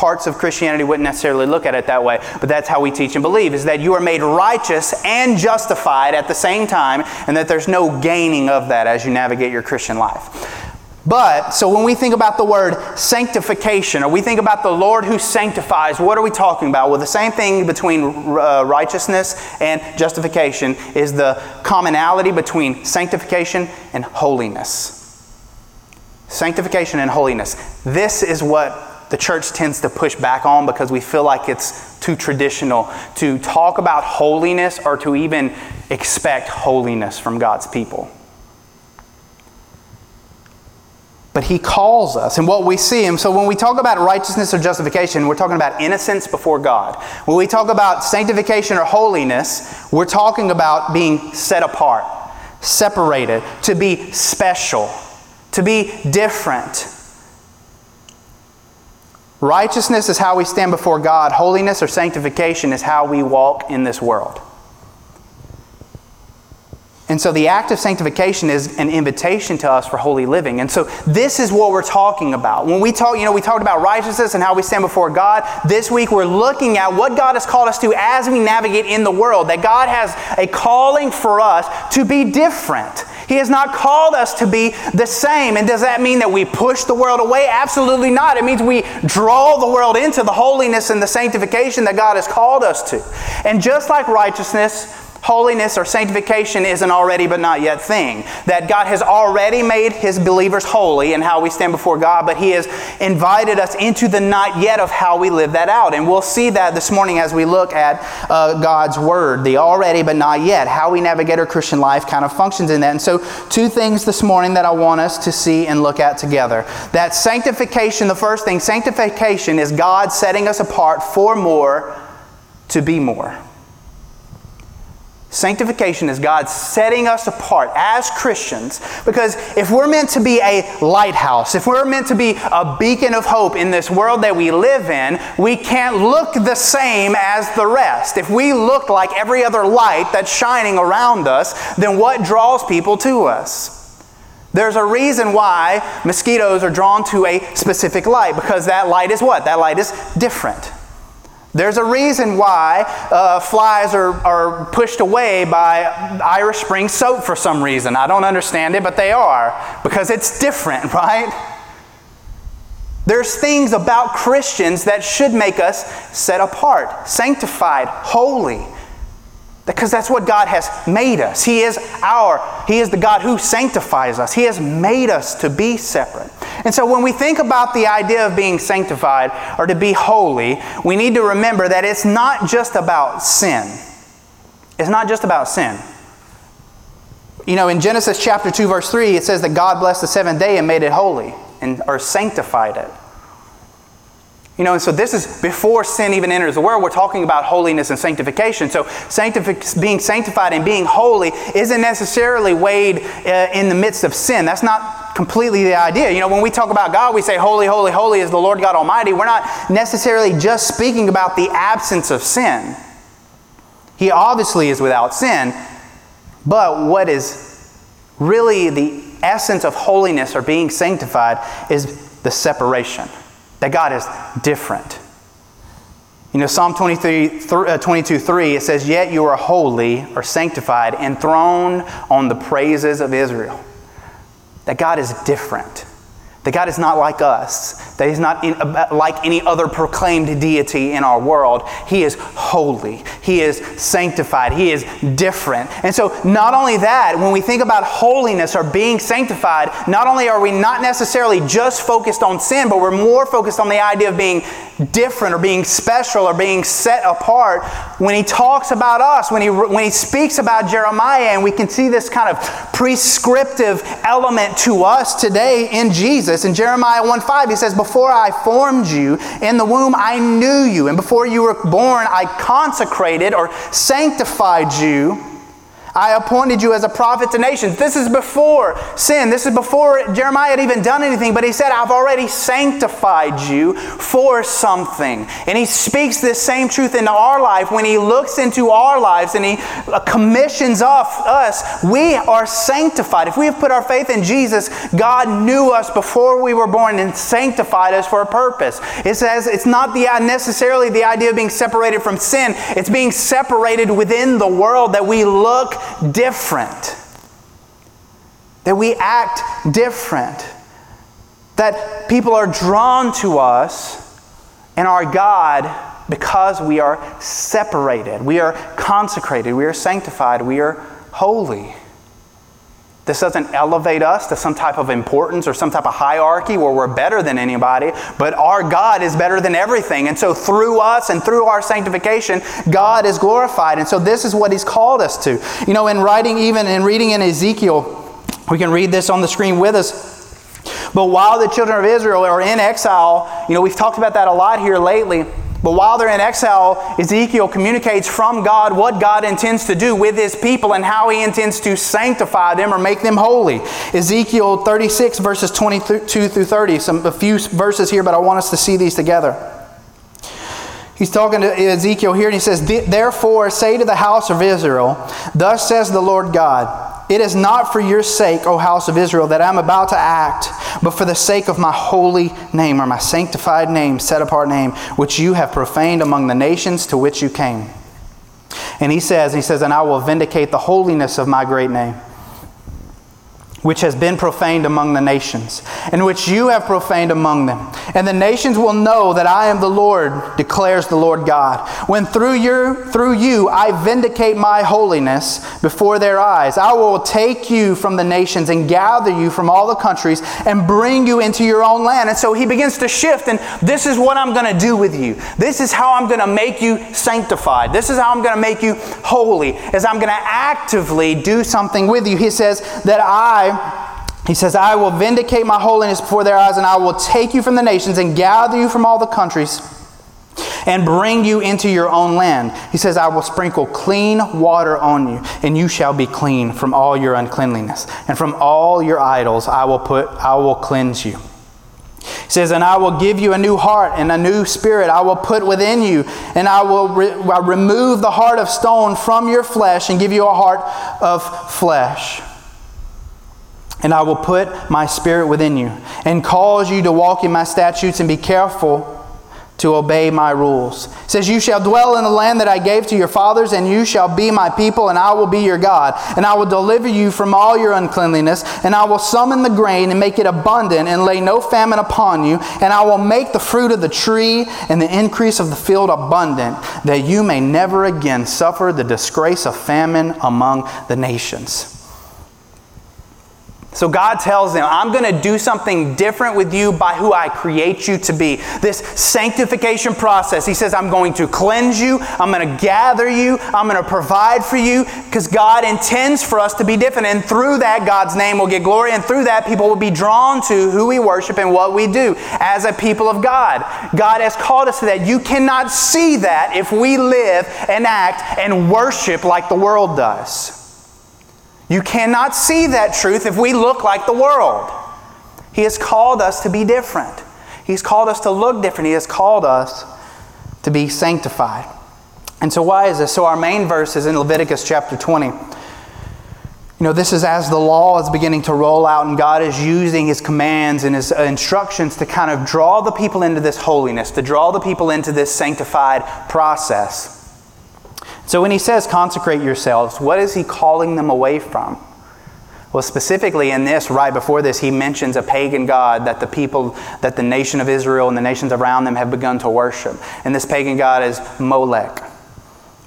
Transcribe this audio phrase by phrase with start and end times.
[0.01, 3.17] parts of Christianity wouldn't necessarily look at it that way, but that's how we teach
[3.17, 7.37] and believe is that you are made righteous and justified at the same time, and
[7.37, 10.25] that there's no gaining of that as you navigate your Christian life.
[11.07, 15.05] But, so when we think about the word sanctification, or we think about the Lord
[15.05, 16.89] who sanctifies, what are we talking about?
[16.89, 18.05] Well, the same thing between
[18.39, 24.97] uh, righteousness and justification is the commonality between sanctification and holiness.
[26.29, 27.83] Sanctification and holiness.
[27.85, 31.99] This is what the church tends to push back on because we feel like it's
[32.01, 35.53] too traditional to talk about holiness or to even
[35.91, 38.11] expect holiness from God's people.
[41.33, 43.17] But he calls us, and what we see him.
[43.17, 46.97] So when we talk about righteousness or justification, we're talking about innocence before God.
[47.25, 52.05] When we talk about sanctification or holiness, we're talking about being set apart,
[52.61, 54.93] separated, to be special,
[55.53, 56.97] to be different.
[59.41, 63.85] Righteousness is how we stand before God, holiness or sanctification is how we walk in
[63.85, 64.39] this world.
[67.11, 70.61] And so the act of sanctification is an invitation to us for holy living.
[70.61, 72.67] And so this is what we're talking about.
[72.67, 75.43] When we talk, you know, we talked about righteousness and how we stand before God.
[75.67, 79.03] This week we're looking at what God has called us to as we navigate in
[79.03, 79.49] the world.
[79.49, 83.05] That God has a calling for us to be different.
[83.27, 85.57] He has not called us to be the same.
[85.57, 87.49] And does that mean that we push the world away?
[87.51, 88.37] Absolutely not.
[88.37, 92.29] It means we draw the world into the holiness and the sanctification that God has
[92.29, 93.05] called us to.
[93.45, 98.25] And just like righteousness, Holiness or sanctification is an already but not yet thing.
[98.47, 102.39] That God has already made his believers holy in how we stand before God, but
[102.39, 102.67] he has
[103.01, 105.93] invited us into the not yet of how we live that out.
[105.93, 108.01] And we'll see that this morning as we look at
[108.31, 109.45] uh, God's word.
[109.45, 112.81] The already but not yet, how we navigate our Christian life kind of functions in
[112.81, 112.93] that.
[112.93, 113.19] And so,
[113.51, 116.65] two things this morning that I want us to see and look at together.
[116.93, 122.01] That sanctification, the first thing, sanctification is God setting us apart for more
[122.69, 123.39] to be more.
[125.33, 130.77] Sanctification is God setting us apart as Christians because if we're meant to be a
[130.83, 134.51] lighthouse, if we're meant to be a beacon of hope in this world that we
[134.51, 138.17] live in, we can't look the same as the rest.
[138.17, 142.97] If we look like every other light that's shining around us, then what draws people
[142.99, 144.03] to us?
[144.53, 149.23] There's a reason why mosquitoes are drawn to a specific light because that light is
[149.23, 149.45] what?
[149.45, 150.73] That light is different.
[151.53, 155.83] There's a reason why uh, flies are, are pushed away by
[156.25, 157.97] Irish Spring soap for some reason.
[157.97, 161.57] I don't understand it, but they are because it's different, right?
[163.07, 165.85] There's things about Christians that should make us
[166.17, 168.65] set apart, sanctified, holy.
[169.67, 171.45] Because that's what God has made us.
[171.45, 174.33] He is our, He is the God who sanctifies us.
[174.33, 176.31] He has made us to be separate.
[176.65, 180.61] And so when we think about the idea of being sanctified or to be holy,
[180.85, 183.67] we need to remember that it's not just about sin.
[184.79, 185.79] It's not just about sin.
[187.47, 190.39] You know, in Genesis chapter 2, verse 3, it says that God blessed the seventh
[190.39, 192.91] day and made it holy and or sanctified it.
[194.61, 196.83] You know, and so this is before sin even enters the world.
[196.83, 198.69] We're talking about holiness and sanctification.
[198.69, 198.87] So
[199.81, 204.45] being sanctified and being holy isn't necessarily weighed uh, in the midst of sin.
[204.45, 206.11] That's not completely the idea.
[206.11, 208.61] You know, when we talk about God, we say, Holy, holy, holy is the Lord
[208.61, 209.15] God Almighty.
[209.15, 212.77] We're not necessarily just speaking about the absence of sin.
[213.97, 215.55] He obviously is without sin.
[216.45, 217.83] But what is
[218.19, 221.39] really the essence of holiness or being sanctified
[221.71, 223.09] is the separation
[223.61, 224.07] that God is
[224.43, 224.99] different.
[226.33, 230.95] You know, Psalm 23, uh, 22 3, it says, Yet you are holy or sanctified,
[230.95, 233.63] enthroned on the praises of Israel.
[234.67, 235.87] That God is different.
[236.43, 238.59] That God is not like us, that He's not in,
[238.97, 241.69] like any other proclaimed deity in our world.
[241.87, 244.85] He is holy, He is sanctified, He is
[245.17, 245.69] different.
[245.85, 250.31] And so, not only that, when we think about holiness or being sanctified, not only
[250.31, 254.09] are we not necessarily just focused on sin, but we're more focused on the idea
[254.09, 254.43] of being
[254.93, 257.65] different or being special or being set apart.
[258.01, 261.69] When He talks about us, when He, when he speaks about Jeremiah, and we can
[261.69, 266.30] see this kind of prescriptive element to us today in Jesus.
[266.31, 266.45] Jesus.
[266.45, 270.63] In Jeremiah 1 5, he says, Before I formed you in the womb, I knew
[270.63, 270.89] you.
[270.89, 275.30] And before you were born, I consecrated or sanctified you
[275.95, 277.77] I appointed you as a prophet to nations.
[277.77, 279.31] This is before sin.
[279.31, 283.75] This is before Jeremiah had even done anything, but he said, I've already sanctified you
[283.75, 285.27] for something.
[285.47, 289.35] And he speaks this same truth into our life when he looks into our lives
[289.35, 291.83] and he uh, commissions off us.
[291.83, 293.29] We are sanctified.
[293.29, 296.99] If we have put our faith in Jesus, God knew us before we were born
[296.99, 298.81] and sanctified us for a purpose.
[299.05, 302.91] It says it's not the, uh, necessarily the idea of being separated from sin, it's
[302.91, 305.80] being separated within the world that we look
[306.13, 306.97] different,
[308.65, 309.41] that we act
[309.73, 310.47] different,
[311.57, 314.01] that people are drawn to us
[314.77, 315.69] and our God
[316.09, 320.75] because we are separated, we are consecrated, we are sanctified, we are
[321.13, 321.75] holy.
[323.07, 326.73] This doesn't elevate us to some type of importance or some type of hierarchy where
[326.73, 330.07] we're better than anybody, but our God is better than everything.
[330.07, 333.79] And so through us and through our sanctification, God is glorified.
[333.79, 335.43] And so this is what He's called us to.
[335.67, 337.97] You know, in writing, even in reading in Ezekiel,
[338.51, 340.11] we can read this on the screen with us.
[340.93, 344.29] But while the children of Israel are in exile, you know, we've talked about that
[344.29, 345.25] a lot here lately.
[345.63, 350.17] But while they're in exile, Ezekiel communicates from God what God intends to do with
[350.17, 353.61] his people and how he intends to sanctify them or make them holy.
[353.93, 356.79] Ezekiel 36, verses 22 through 30.
[356.79, 359.57] Some, a few verses here, but I want us to see these together.
[360.97, 364.97] He's talking to Ezekiel here and he says, Therefore, say to the house of Israel,
[365.35, 367.00] Thus says the Lord God.
[367.11, 370.47] It is not for your sake, O house of Israel, that I'm about to act,
[370.81, 374.71] but for the sake of my holy name, or my sanctified name, set apart name,
[374.95, 377.69] which you have profaned among the nations to which you came.
[378.79, 381.97] And he says, he says, and I will vindicate the holiness of my great name.
[383.63, 385.63] Which has been profaned among the nations,
[385.93, 387.71] and which you have profaned among them.
[387.95, 392.07] And the nations will know that I am the Lord, declares the Lord God, when
[392.07, 396.57] through you, through you I vindicate my holiness before their eyes.
[396.57, 400.67] I will take you from the nations and gather you from all the countries and
[400.67, 402.09] bring you into your own land.
[402.09, 404.95] And so he begins to shift, and this is what I'm going to do with
[404.95, 405.15] you.
[405.37, 407.73] This is how I'm going to make you sanctified.
[407.73, 411.45] This is how I'm going to make you holy, as I'm going to actively do
[411.45, 412.17] something with you.
[412.17, 413.50] He says that I
[414.27, 417.43] he says, I will vindicate my holiness before their eyes, and I will take you
[417.43, 419.61] from the nations and gather you from all the countries
[420.67, 422.53] and bring you into your own land.
[422.71, 426.75] He says, I will sprinkle clean water on you, and you shall be clean from
[426.75, 427.87] all your uncleanliness.
[428.09, 431.17] And from all your idols I will put I will cleanse you.
[432.01, 435.01] He says, And I will give you a new heart and a new spirit I
[435.01, 436.05] will put within you,
[436.35, 440.27] and I will re- remove the heart of stone from your flesh and give you
[440.27, 440.61] a heart
[441.03, 442.23] of flesh.
[443.83, 445.69] And I will put my spirit within you
[446.05, 449.01] and cause you to walk in my statutes and be careful
[449.61, 450.87] to obey my rules.
[450.87, 453.69] It says, You shall dwell in the land that I gave to your fathers, and
[453.69, 455.95] you shall be my people, and I will be your God.
[456.17, 459.91] And I will deliver you from all your uncleanliness, and I will summon the grain
[459.91, 462.39] and make it abundant, and lay no famine upon you.
[462.61, 465.91] And I will make the fruit of the tree and the increase of the field
[465.91, 471.80] abundant, that you may never again suffer the disgrace of famine among the nations.
[473.73, 477.29] So God tells them, I'm going to do something different with you by who I
[477.29, 478.37] create you to be.
[478.61, 480.45] This sanctification process.
[480.45, 481.99] He says, I'm going to cleanse you.
[482.01, 483.39] I'm going to gather you.
[483.41, 487.07] I'm going to provide for you because God intends for us to be different.
[487.07, 488.91] And through that, God's name will get glory.
[488.91, 492.17] And through that, people will be drawn to who we worship and what we do
[492.41, 493.61] as a people of God.
[493.97, 495.07] God has called us to that.
[495.07, 500.60] You cannot see that if we live and act and worship like the world does.
[501.71, 504.69] You cannot see that truth if we look like the world.
[505.53, 507.23] He has called us to be different.
[507.65, 508.87] He's called us to look different.
[508.87, 509.85] He has called us
[510.65, 511.73] to be sanctified.
[512.41, 513.13] And so, why is this?
[513.13, 515.27] So, our main verse is in Leviticus chapter 20.
[515.27, 519.63] You know, this is as the law is beginning to roll out, and God is
[519.63, 523.59] using His commands and His uh, instructions to kind of draw the people into this
[523.59, 527.20] holiness, to draw the people into this sanctified process.
[528.31, 531.85] So when he says consecrate yourselves, what is he calling them away from?
[532.73, 536.77] Well, specifically in this, right before this, he mentions a pagan god that the people,
[537.01, 539.97] that the nation of Israel and the nations around them have begun to worship.
[540.25, 542.05] And this pagan god is Molech.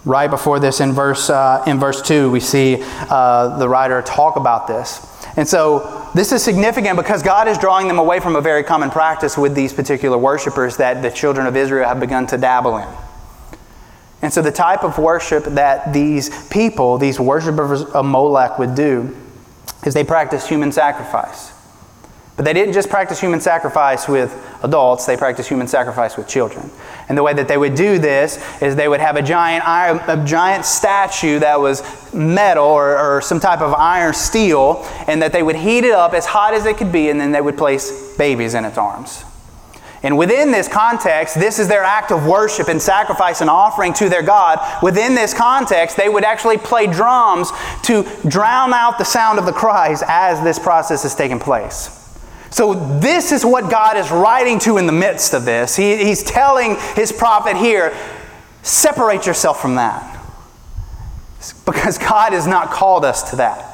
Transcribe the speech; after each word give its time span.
Right 0.06 0.30
before 0.30 0.62
this, 0.62 0.80
in 0.80 0.94
verse, 0.94 1.30
uh, 1.30 1.62
in 1.68 1.78
verse 1.78 2.02
2, 2.02 2.32
we 2.32 2.40
see 2.40 2.78
uh, 2.82 3.58
the 3.58 3.68
writer 3.68 4.02
talk 4.02 4.38
about 4.38 4.68
this. 4.68 5.06
And 5.36 5.46
so 5.46 6.10
this 6.16 6.32
is 6.32 6.42
significant 6.42 6.96
because 6.96 7.22
God 7.22 7.50
is 7.50 7.58
drawing 7.58 7.90
them 7.90 8.00
away 8.00 8.22
from 8.22 8.38
a 8.38 8.42
very 8.42 8.64
common 8.64 8.90
practice 8.90 9.38
with 9.38 9.56
these 9.56 9.74
particular 9.74 10.18
worshipers 10.18 10.78
that 10.78 11.02
the 11.02 11.12
children 11.12 11.48
of 11.48 11.58
Israel 11.58 11.90
have 11.90 12.00
begun 12.00 12.28
to 12.28 12.38
dabble 12.38 12.78
in. 12.78 12.88
And 14.24 14.32
so, 14.32 14.42
the 14.42 14.54
type 14.54 14.84
of 14.84 14.98
worship 14.98 15.44
that 15.44 15.92
these 15.92 16.48
people, 16.48 16.98
these 16.98 17.20
worshippers 17.20 17.84
of 17.84 18.06
Molech, 18.06 18.58
would 18.58 18.74
do 18.74 19.14
is 19.86 19.94
they 19.94 20.06
practice 20.06 20.48
human 20.48 20.72
sacrifice. 20.72 21.52
But 22.38 22.46
they 22.46 22.54
didn't 22.54 22.74
just 22.74 22.90
practice 22.90 23.20
human 23.20 23.42
sacrifice 23.42 24.08
with 24.08 24.34
adults, 24.64 25.06
they 25.06 25.18
practiced 25.18 25.50
human 25.50 25.68
sacrifice 25.68 26.16
with 26.16 26.28
children. 26.28 26.72
And 27.10 27.18
the 27.18 27.22
way 27.22 27.34
that 27.34 27.50
they 27.50 27.58
would 27.58 27.76
do 27.76 28.00
this 28.00 28.42
is 28.62 28.78
they 28.78 28.88
would 28.88 29.02
have 29.02 29.18
a 29.18 29.22
giant, 29.22 29.68
iron, 29.68 30.00
a 30.08 30.26
giant 30.26 30.64
statue 30.64 31.40
that 31.40 31.60
was 31.60 31.84
metal 32.14 32.66
or, 32.66 32.98
or 32.98 33.22
some 33.22 33.42
type 33.42 33.60
of 33.60 33.74
iron 33.74 34.14
steel, 34.14 34.88
and 35.06 35.22
that 35.22 35.34
they 35.34 35.44
would 35.44 35.58
heat 35.58 35.84
it 35.84 35.92
up 35.92 36.14
as 36.14 36.26
hot 36.26 36.54
as 36.54 36.66
it 36.66 36.78
could 36.78 36.94
be, 36.94 37.10
and 37.10 37.20
then 37.20 37.34
they 37.34 37.42
would 37.42 37.58
place 37.58 38.16
babies 38.18 38.54
in 38.54 38.64
its 38.64 38.78
arms. 38.78 39.26
And 40.04 40.18
within 40.18 40.52
this 40.52 40.68
context, 40.68 41.36
this 41.36 41.60
is 41.60 41.70
their 41.70 41.84
act 41.84 42.12
of 42.12 42.26
worship 42.26 42.68
and 42.68 42.82
sacrifice 42.82 43.40
and 43.40 43.50
offering 43.50 43.94
to 43.94 44.10
their 44.10 44.22
God. 44.22 44.60
Within 44.84 45.16
this 45.16 45.34
context, 45.34 45.96
they 45.96 46.10
would 46.10 46.26
actually 46.26 46.58
play 46.58 46.88
drums 46.88 47.52
to 47.84 48.04
drown 48.28 48.74
out 48.74 48.98
the 48.98 49.06
sound 49.06 49.40
of 49.40 49.46
the 49.46 49.54
cries 49.54 50.04
as 50.06 50.44
this 50.44 50.60
process 50.60 51.06
is 51.06 51.16
taking 51.16 51.40
place. 51.40 52.00
So, 52.50 52.74
this 53.00 53.32
is 53.32 53.44
what 53.44 53.72
God 53.72 53.98
is 53.98 54.12
writing 54.12 54.60
to 54.60 54.78
in 54.78 54.86
the 54.86 54.92
midst 54.92 55.34
of 55.34 55.46
this. 55.46 55.76
He, 55.76 55.98
he's 55.98 56.22
telling 56.22 56.76
his 56.96 57.12
prophet 57.12 57.58
here 57.58 57.98
separate 58.62 59.26
yourself 59.26 59.60
from 59.62 59.76
that. 59.76 60.10
Because 61.66 61.98
God 61.98 62.34
has 62.34 62.46
not 62.46 62.72
called 62.72 63.06
us 63.06 63.32
to 63.32 63.38
that. 63.38 63.73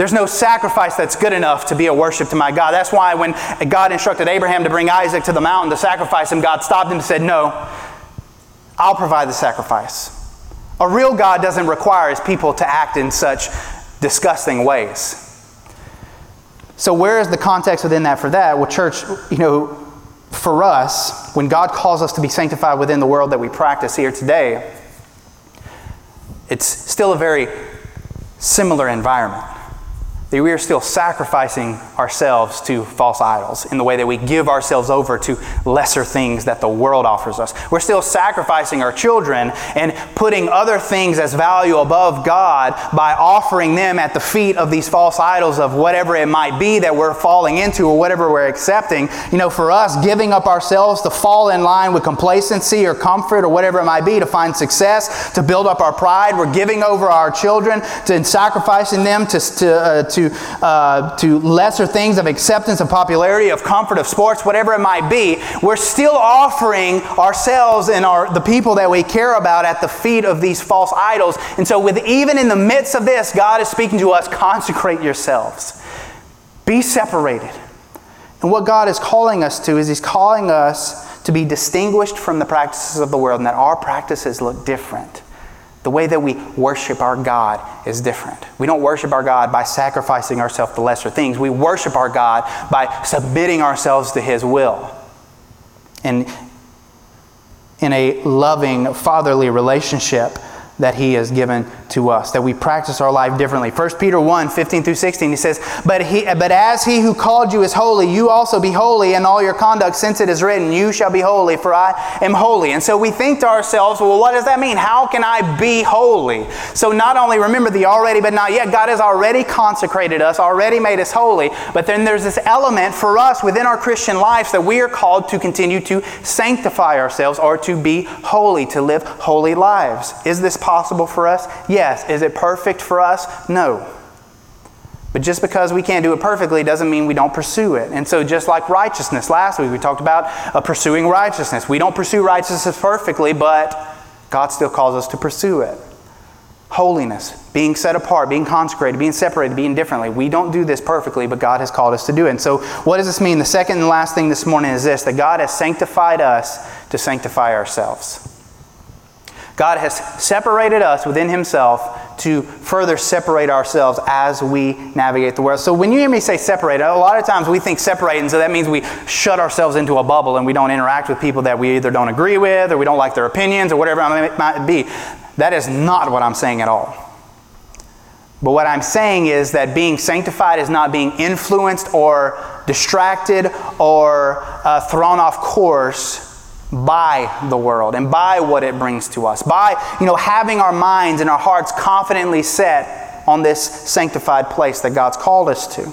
There's 0.00 0.14
no 0.14 0.24
sacrifice 0.24 0.96
that's 0.96 1.14
good 1.14 1.34
enough 1.34 1.66
to 1.66 1.76
be 1.76 1.84
a 1.84 1.92
worship 1.92 2.30
to 2.30 2.34
my 2.34 2.52
God. 2.52 2.70
That's 2.70 2.90
why 2.90 3.12
when 3.12 3.34
God 3.68 3.92
instructed 3.92 4.28
Abraham 4.28 4.64
to 4.64 4.70
bring 4.70 4.88
Isaac 4.88 5.24
to 5.24 5.32
the 5.32 5.42
mountain 5.42 5.68
to 5.72 5.76
sacrifice 5.76 6.32
him, 6.32 6.40
God 6.40 6.62
stopped 6.62 6.86
him 6.86 6.94
and 6.94 7.02
said, 7.02 7.20
No, 7.20 7.68
I'll 8.78 8.94
provide 8.94 9.28
the 9.28 9.34
sacrifice. 9.34 10.42
A 10.80 10.88
real 10.88 11.14
God 11.14 11.42
doesn't 11.42 11.66
require 11.66 12.08
his 12.08 12.18
people 12.18 12.54
to 12.54 12.66
act 12.66 12.96
in 12.96 13.10
such 13.10 13.48
disgusting 14.00 14.64
ways. 14.64 15.16
So, 16.78 16.94
where 16.94 17.20
is 17.20 17.28
the 17.28 17.36
context 17.36 17.84
within 17.84 18.04
that 18.04 18.20
for 18.20 18.30
that? 18.30 18.56
Well, 18.56 18.70
church, 18.70 19.02
you 19.30 19.36
know, 19.36 19.74
for 20.30 20.62
us, 20.62 21.34
when 21.34 21.48
God 21.48 21.72
calls 21.72 22.00
us 22.00 22.14
to 22.14 22.22
be 22.22 22.28
sanctified 22.30 22.78
within 22.78 23.00
the 23.00 23.06
world 23.06 23.32
that 23.32 23.38
we 23.38 23.50
practice 23.50 23.96
here 23.96 24.12
today, 24.12 24.74
it's 26.48 26.64
still 26.64 27.12
a 27.12 27.18
very 27.18 27.48
similar 28.38 28.88
environment 28.88 29.59
that 30.30 30.42
we 30.42 30.52
are 30.52 30.58
still 30.58 30.80
sacrificing 30.80 31.74
ourselves 31.98 32.60
to 32.62 32.84
false 32.84 33.20
idols 33.20 33.66
in 33.72 33.78
the 33.78 33.84
way 33.84 33.96
that 33.96 34.06
we 34.06 34.16
give 34.16 34.48
ourselves 34.48 34.88
over 34.88 35.18
to 35.18 35.36
lesser 35.66 36.04
things 36.04 36.44
that 36.44 36.60
the 36.60 36.68
world 36.68 37.04
offers 37.04 37.40
us. 37.40 37.52
We're 37.70 37.80
still 37.80 38.00
sacrificing 38.00 38.80
our 38.80 38.92
children 38.92 39.50
and 39.74 39.92
putting 40.14 40.48
other 40.48 40.78
things 40.78 41.18
as 41.18 41.34
value 41.34 41.78
above 41.78 42.24
God 42.24 42.74
by 42.96 43.14
offering 43.14 43.74
them 43.74 43.98
at 43.98 44.14
the 44.14 44.20
feet 44.20 44.56
of 44.56 44.70
these 44.70 44.88
false 44.88 45.18
idols 45.18 45.58
of 45.58 45.74
whatever 45.74 46.14
it 46.14 46.26
might 46.26 46.60
be 46.60 46.78
that 46.78 46.94
we're 46.94 47.14
falling 47.14 47.58
into 47.58 47.84
or 47.84 47.98
whatever 47.98 48.30
we're 48.30 48.46
accepting. 48.46 49.08
You 49.32 49.38
know, 49.38 49.50
for 49.50 49.72
us, 49.72 50.02
giving 50.04 50.32
up 50.32 50.46
ourselves 50.46 51.02
to 51.02 51.10
fall 51.10 51.50
in 51.50 51.62
line 51.62 51.92
with 51.92 52.04
complacency 52.04 52.86
or 52.86 52.94
comfort 52.94 53.44
or 53.44 53.48
whatever 53.48 53.80
it 53.80 53.84
might 53.84 54.04
be 54.04 54.20
to 54.20 54.26
find 54.26 54.56
success, 54.56 55.32
to 55.34 55.42
build 55.42 55.66
up 55.66 55.80
our 55.80 55.92
pride, 55.92 56.38
we're 56.38 56.52
giving 56.52 56.84
over 56.84 57.08
our 57.08 57.32
children 57.32 57.80
to 58.06 58.22
sacrificing 58.22 59.02
them 59.02 59.26
to, 59.26 59.40
to, 59.40 59.74
uh, 59.74 60.02
to 60.04 60.19
to, 60.28 60.36
uh, 60.62 61.16
to 61.16 61.38
lesser 61.38 61.86
things 61.86 62.18
of 62.18 62.26
acceptance, 62.26 62.80
of 62.80 62.88
popularity, 62.88 63.50
of 63.50 63.62
comfort, 63.62 63.98
of 63.98 64.06
sports, 64.06 64.44
whatever 64.44 64.72
it 64.72 64.80
might 64.80 65.08
be, 65.08 65.42
we're 65.62 65.76
still 65.76 66.14
offering 66.14 67.00
ourselves 67.18 67.88
and 67.88 68.04
our, 68.04 68.32
the 68.32 68.40
people 68.40 68.74
that 68.76 68.90
we 68.90 69.02
care 69.02 69.36
about 69.36 69.64
at 69.64 69.80
the 69.80 69.88
feet 69.88 70.24
of 70.24 70.40
these 70.40 70.62
false 70.62 70.92
idols. 70.94 71.36
And 71.56 71.66
so, 71.66 71.78
with 71.78 71.98
even 72.06 72.38
in 72.38 72.48
the 72.48 72.56
midst 72.56 72.94
of 72.94 73.04
this, 73.04 73.32
God 73.34 73.60
is 73.60 73.68
speaking 73.68 73.98
to 74.00 74.10
us 74.10 74.28
consecrate 74.28 75.00
yourselves. 75.00 75.82
Be 76.66 76.82
separated. 76.82 77.50
And 78.42 78.50
what 78.50 78.64
God 78.64 78.88
is 78.88 78.98
calling 78.98 79.44
us 79.44 79.64
to 79.66 79.76
is 79.76 79.88
He's 79.88 80.00
calling 80.00 80.50
us 80.50 81.22
to 81.24 81.32
be 81.32 81.44
distinguished 81.44 82.18
from 82.18 82.38
the 82.38 82.46
practices 82.46 83.00
of 83.00 83.10
the 83.10 83.18
world 83.18 83.40
and 83.40 83.46
that 83.46 83.54
our 83.54 83.76
practices 83.76 84.40
look 84.40 84.64
different. 84.64 85.22
The 85.82 85.90
way 85.90 86.06
that 86.06 86.20
we 86.20 86.34
worship 86.56 87.00
our 87.00 87.16
God 87.22 87.86
is 87.86 88.00
different. 88.00 88.38
We 88.58 88.66
don't 88.66 88.82
worship 88.82 89.12
our 89.12 89.22
God 89.22 89.50
by 89.50 89.62
sacrificing 89.62 90.40
ourselves 90.40 90.74
to 90.74 90.82
lesser 90.82 91.08
things. 91.08 91.38
We 91.38 91.48
worship 91.48 91.96
our 91.96 92.10
God 92.10 92.44
by 92.70 93.02
submitting 93.04 93.62
ourselves 93.62 94.12
to 94.12 94.20
His 94.20 94.44
will. 94.44 94.94
And 96.04 96.28
in 97.80 97.92
a 97.94 98.22
loving, 98.24 98.92
fatherly 98.92 99.48
relationship 99.48 100.38
that 100.80 100.94
he 100.94 101.14
has 101.14 101.30
given 101.30 101.66
to 101.90 102.10
us, 102.10 102.32
that 102.32 102.42
we 102.42 102.54
practice 102.54 103.00
our 103.00 103.12
life 103.12 103.38
differently. 103.38 103.70
1 103.70 103.90
Peter 103.98 104.20
1 104.20 104.48
15 104.48 104.82
through 104.82 104.94
16, 104.94 105.30
he 105.30 105.36
says, 105.36 105.60
but, 105.84 106.04
he, 106.04 106.24
but 106.24 106.50
as 106.50 106.84
he 106.84 107.00
who 107.00 107.14
called 107.14 107.52
you 107.52 107.62
is 107.62 107.72
holy, 107.72 108.12
you 108.12 108.30
also 108.30 108.60
be 108.60 108.70
holy 108.70 109.14
in 109.14 109.24
all 109.24 109.42
your 109.42 109.54
conduct, 109.54 109.96
since 109.96 110.20
it 110.20 110.28
is 110.28 110.42
written, 110.42 110.72
You 110.72 110.92
shall 110.92 111.10
be 111.10 111.20
holy, 111.20 111.56
for 111.56 111.74
I 111.74 112.18
am 112.20 112.32
holy. 112.32 112.72
And 112.72 112.82
so 112.82 112.96
we 112.96 113.10
think 113.10 113.40
to 113.40 113.48
ourselves, 113.48 114.00
Well, 114.00 114.18
what 114.18 114.32
does 114.32 114.44
that 114.44 114.60
mean? 114.60 114.76
How 114.76 115.06
can 115.06 115.24
I 115.24 115.58
be 115.58 115.82
holy? 115.82 116.50
So 116.74 116.92
not 116.92 117.16
only 117.16 117.38
remember 117.38 117.70
the 117.70 117.86
already 117.86 118.20
but 118.20 118.32
not 118.32 118.52
yet, 118.52 118.72
God 118.72 118.88
has 118.88 119.00
already 119.00 119.44
consecrated 119.44 120.20
us, 120.20 120.38
already 120.38 120.78
made 120.78 121.00
us 121.00 121.12
holy, 121.12 121.50
but 121.74 121.86
then 121.86 122.04
there's 122.04 122.24
this 122.24 122.38
element 122.44 122.94
for 122.94 123.18
us 123.18 123.42
within 123.42 123.66
our 123.66 123.76
Christian 123.76 124.16
lives 124.16 124.52
that 124.52 124.62
we 124.62 124.80
are 124.80 124.88
called 124.88 125.28
to 125.28 125.38
continue 125.38 125.80
to 125.80 126.02
sanctify 126.22 126.98
ourselves 126.98 127.38
or 127.38 127.56
to 127.58 127.80
be 127.80 128.02
holy, 128.02 128.66
to 128.66 128.82
live 128.82 129.02
holy 129.02 129.54
lives. 129.54 130.14
Is 130.24 130.40
this 130.40 130.56
possible 130.70 131.08
for 131.08 131.26
us? 131.26 131.48
Yes. 131.68 132.08
Is 132.08 132.22
it 132.22 132.32
perfect 132.32 132.80
for 132.80 133.00
us? 133.00 133.48
No. 133.48 133.84
But 135.12 135.22
just 135.22 135.42
because 135.42 135.72
we 135.72 135.82
can't 135.82 136.04
do 136.04 136.12
it 136.12 136.20
perfectly 136.20 136.62
doesn't 136.62 136.88
mean 136.88 137.06
we 137.06 137.14
don't 137.14 137.34
pursue 137.34 137.74
it. 137.74 137.90
And 137.90 138.06
so, 138.06 138.22
just 138.22 138.46
like 138.46 138.68
righteousness, 138.68 139.28
last 139.28 139.58
week 139.58 139.72
we 139.72 139.78
talked 139.78 140.00
about 140.00 140.26
uh, 140.54 140.60
pursuing 140.60 141.08
righteousness. 141.08 141.68
We 141.68 141.78
don't 141.78 141.96
pursue 141.96 142.24
righteousness 142.24 142.80
perfectly, 142.80 143.32
but 143.32 143.76
God 144.30 144.52
still 144.52 144.70
calls 144.70 144.94
us 144.94 145.08
to 145.08 145.16
pursue 145.16 145.62
it. 145.62 145.76
Holiness, 146.68 147.50
being 147.52 147.74
set 147.74 147.96
apart, 147.96 148.28
being 148.28 148.44
consecrated, 148.44 148.96
being 148.96 149.10
separated, 149.10 149.56
being 149.56 149.74
differently. 149.74 150.08
We 150.08 150.28
don't 150.28 150.52
do 150.52 150.64
this 150.64 150.80
perfectly, 150.80 151.26
but 151.26 151.40
God 151.40 151.58
has 151.58 151.72
called 151.72 151.94
us 151.94 152.06
to 152.06 152.12
do 152.12 152.28
it. 152.28 152.30
And 152.30 152.40
so, 152.40 152.58
what 152.84 152.98
does 152.98 153.06
this 153.06 153.20
mean? 153.20 153.40
The 153.40 153.44
second 153.44 153.78
and 153.78 153.88
last 153.88 154.14
thing 154.14 154.28
this 154.28 154.46
morning 154.46 154.70
is 154.70 154.84
this 154.84 155.02
that 155.02 155.16
God 155.16 155.40
has 155.40 155.52
sanctified 155.52 156.20
us 156.20 156.64
to 156.90 156.98
sanctify 156.98 157.54
ourselves. 157.54 158.29
God 159.60 159.76
has 159.76 159.98
separated 160.24 160.80
us 160.80 161.04
within 161.04 161.28
Himself 161.28 162.16
to 162.20 162.40
further 162.40 162.96
separate 162.96 163.50
ourselves 163.50 164.00
as 164.06 164.42
we 164.42 164.72
navigate 164.94 165.36
the 165.36 165.42
world. 165.42 165.60
So 165.60 165.74
when 165.74 165.92
you 165.92 165.98
hear 165.98 166.08
me 166.08 166.18
say 166.18 166.38
separate, 166.38 166.80
a 166.80 166.94
lot 166.94 167.18
of 167.18 167.26
times 167.26 167.46
we 167.46 167.60
think 167.60 167.78
separate, 167.78 168.16
and 168.16 168.30
so 168.30 168.38
that 168.38 168.50
means 168.50 168.68
we 168.68 168.82
shut 169.06 169.38
ourselves 169.38 169.76
into 169.76 169.98
a 169.98 170.02
bubble 170.02 170.38
and 170.38 170.46
we 170.46 170.54
don't 170.54 170.70
interact 170.70 171.10
with 171.10 171.20
people 171.20 171.42
that 171.42 171.58
we 171.58 171.76
either 171.76 171.90
don't 171.90 172.08
agree 172.08 172.38
with 172.38 172.72
or 172.72 172.78
we 172.78 172.86
don't 172.86 172.96
like 172.96 173.14
their 173.14 173.26
opinions 173.26 173.70
or 173.70 173.76
whatever 173.76 174.00
it 174.24 174.38
might 174.38 174.64
be. 174.64 174.84
That 175.36 175.52
is 175.52 175.68
not 175.68 176.10
what 176.10 176.22
I'm 176.22 176.32
saying 176.32 176.62
at 176.62 176.68
all. 176.68 176.96
But 178.42 178.52
what 178.52 178.66
I'm 178.66 178.80
saying 178.80 179.26
is 179.26 179.52
that 179.52 179.74
being 179.74 179.98
sanctified 179.98 180.58
is 180.58 180.70
not 180.70 180.90
being 180.90 181.12
influenced 181.18 181.92
or 181.92 182.62
distracted 182.66 183.52
or 183.78 184.38
uh, 184.42 184.80
thrown 184.80 185.20
off 185.20 185.36
course 185.36 186.29
by 186.72 187.46
the 187.50 187.56
world 187.56 187.94
and 187.94 188.10
by 188.10 188.40
what 188.40 188.62
it 188.62 188.78
brings 188.78 189.08
to 189.08 189.26
us 189.26 189.42
by 189.42 189.74
you 190.00 190.06
know 190.06 190.14
having 190.14 190.60
our 190.60 190.72
minds 190.72 191.20
and 191.20 191.28
our 191.28 191.38
hearts 191.38 191.72
confidently 191.72 192.42
set 192.42 193.24
on 193.26 193.42
this 193.42 193.62
sanctified 193.62 194.48
place 194.50 194.80
that 194.80 194.94
god's 194.94 195.16
called 195.16 195.48
us 195.48 195.74
to. 195.76 195.92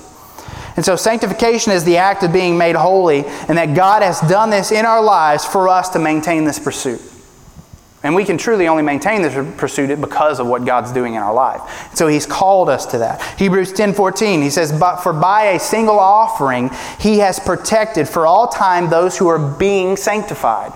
And 0.75 0.85
so 0.85 0.95
sanctification 0.95 1.71
is 1.71 1.83
the 1.83 1.97
act 1.97 2.21
of 2.21 2.31
being 2.31 2.55
made 2.55 2.75
holy 2.75 3.25
and 3.47 3.57
that 3.57 3.75
god 3.75 4.03
has 4.03 4.21
done 4.21 4.49
this 4.51 4.71
in 4.71 4.85
our 4.85 5.01
lives 5.01 5.45
for 5.45 5.67
us 5.67 5.89
to 5.89 5.99
maintain 5.99 6.43
this 6.43 6.59
pursuit 6.59 7.01
and 8.03 8.13
we 8.13 8.23
can 8.23 8.38
truly 8.38 8.67
only 8.67 8.83
maintain 8.83 9.21
this 9.21 9.33
pursuit 9.57 9.99
because 9.99 10.39
of 10.39 10.47
what 10.47 10.65
God's 10.65 10.91
doing 10.91 11.15
in 11.15 11.21
our 11.21 11.33
life. 11.33 11.62
So 11.95 12.07
he's 12.07 12.25
called 12.25 12.69
us 12.69 12.86
to 12.88 12.99
that. 12.99 13.21
Hebrews 13.39 13.73
10:14, 13.73 14.41
he 14.41 14.49
says, 14.49 14.71
"But 14.71 14.97
for 14.97 15.13
by 15.13 15.43
a 15.43 15.60
single 15.60 15.99
offering 15.99 16.69
he 16.99 17.19
has 17.19 17.39
protected 17.39 18.07
for 18.07 18.27
all 18.27 18.47
time 18.47 18.89
those 18.89 19.17
who 19.17 19.27
are 19.27 19.39
being 19.39 19.97
sanctified." 19.97 20.73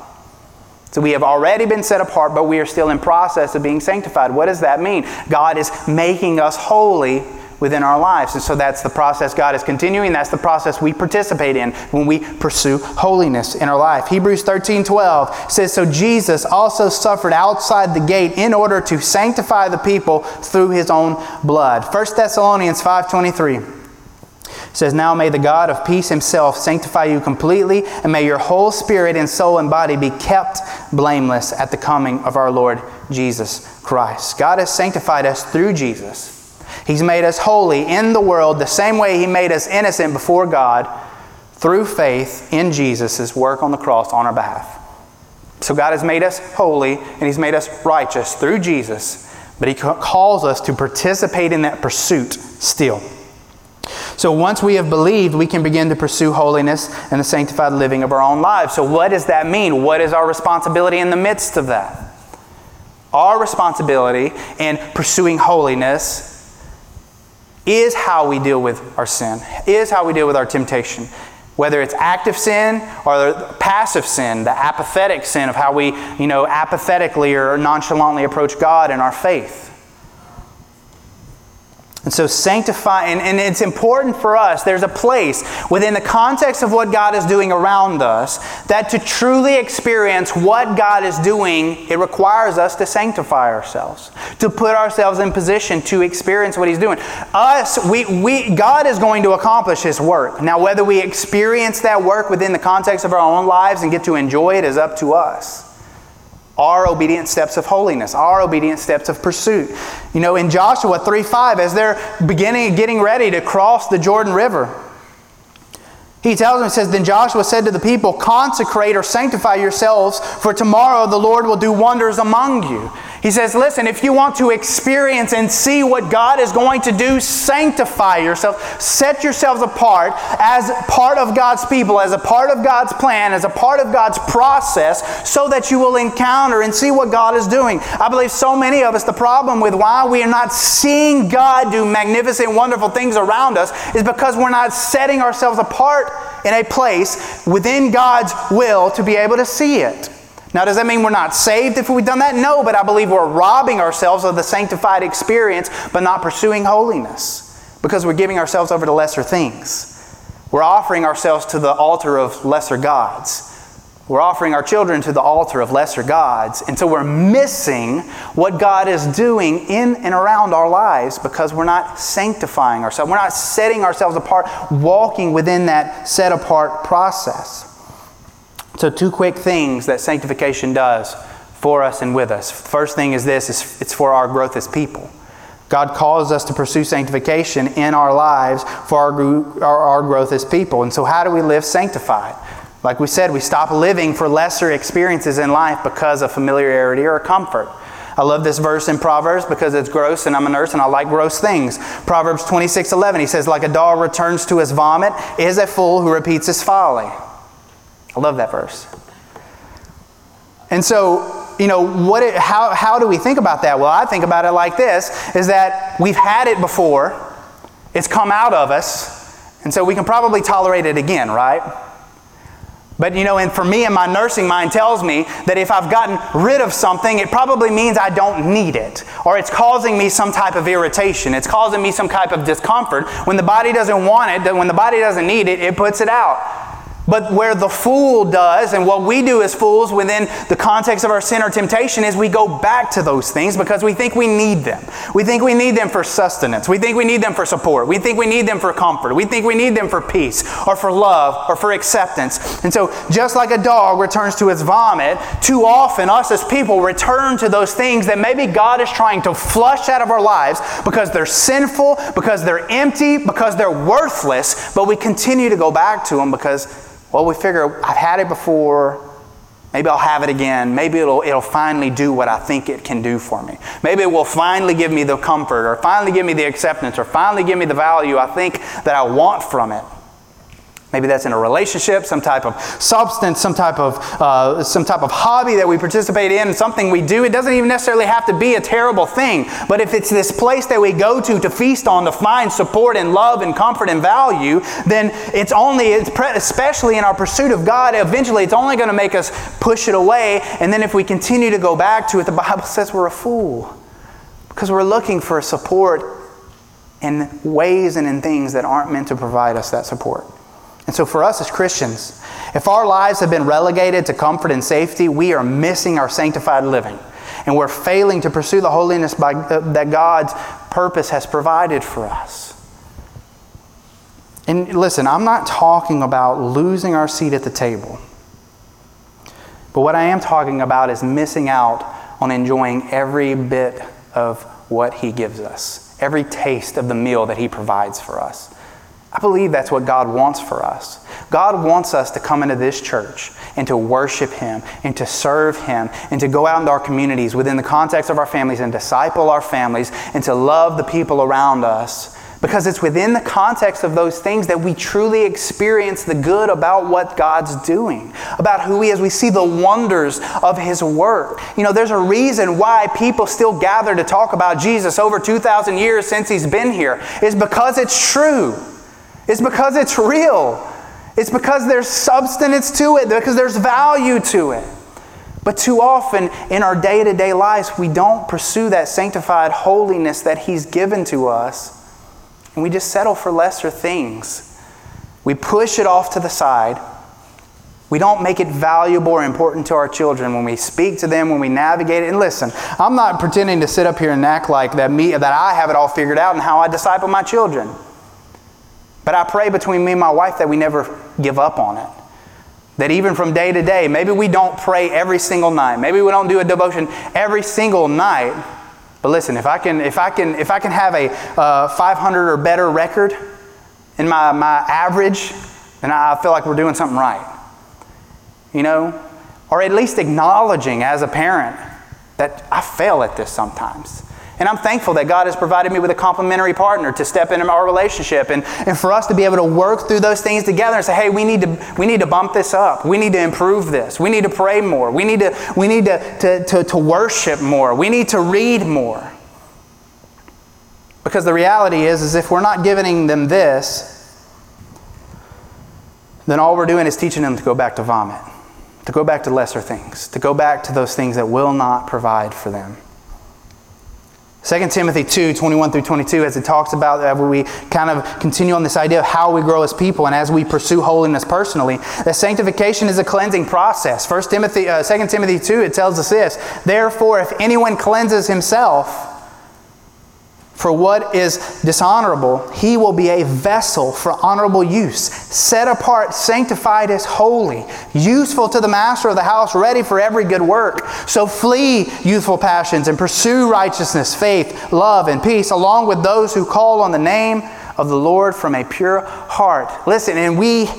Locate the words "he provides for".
337.38-338.19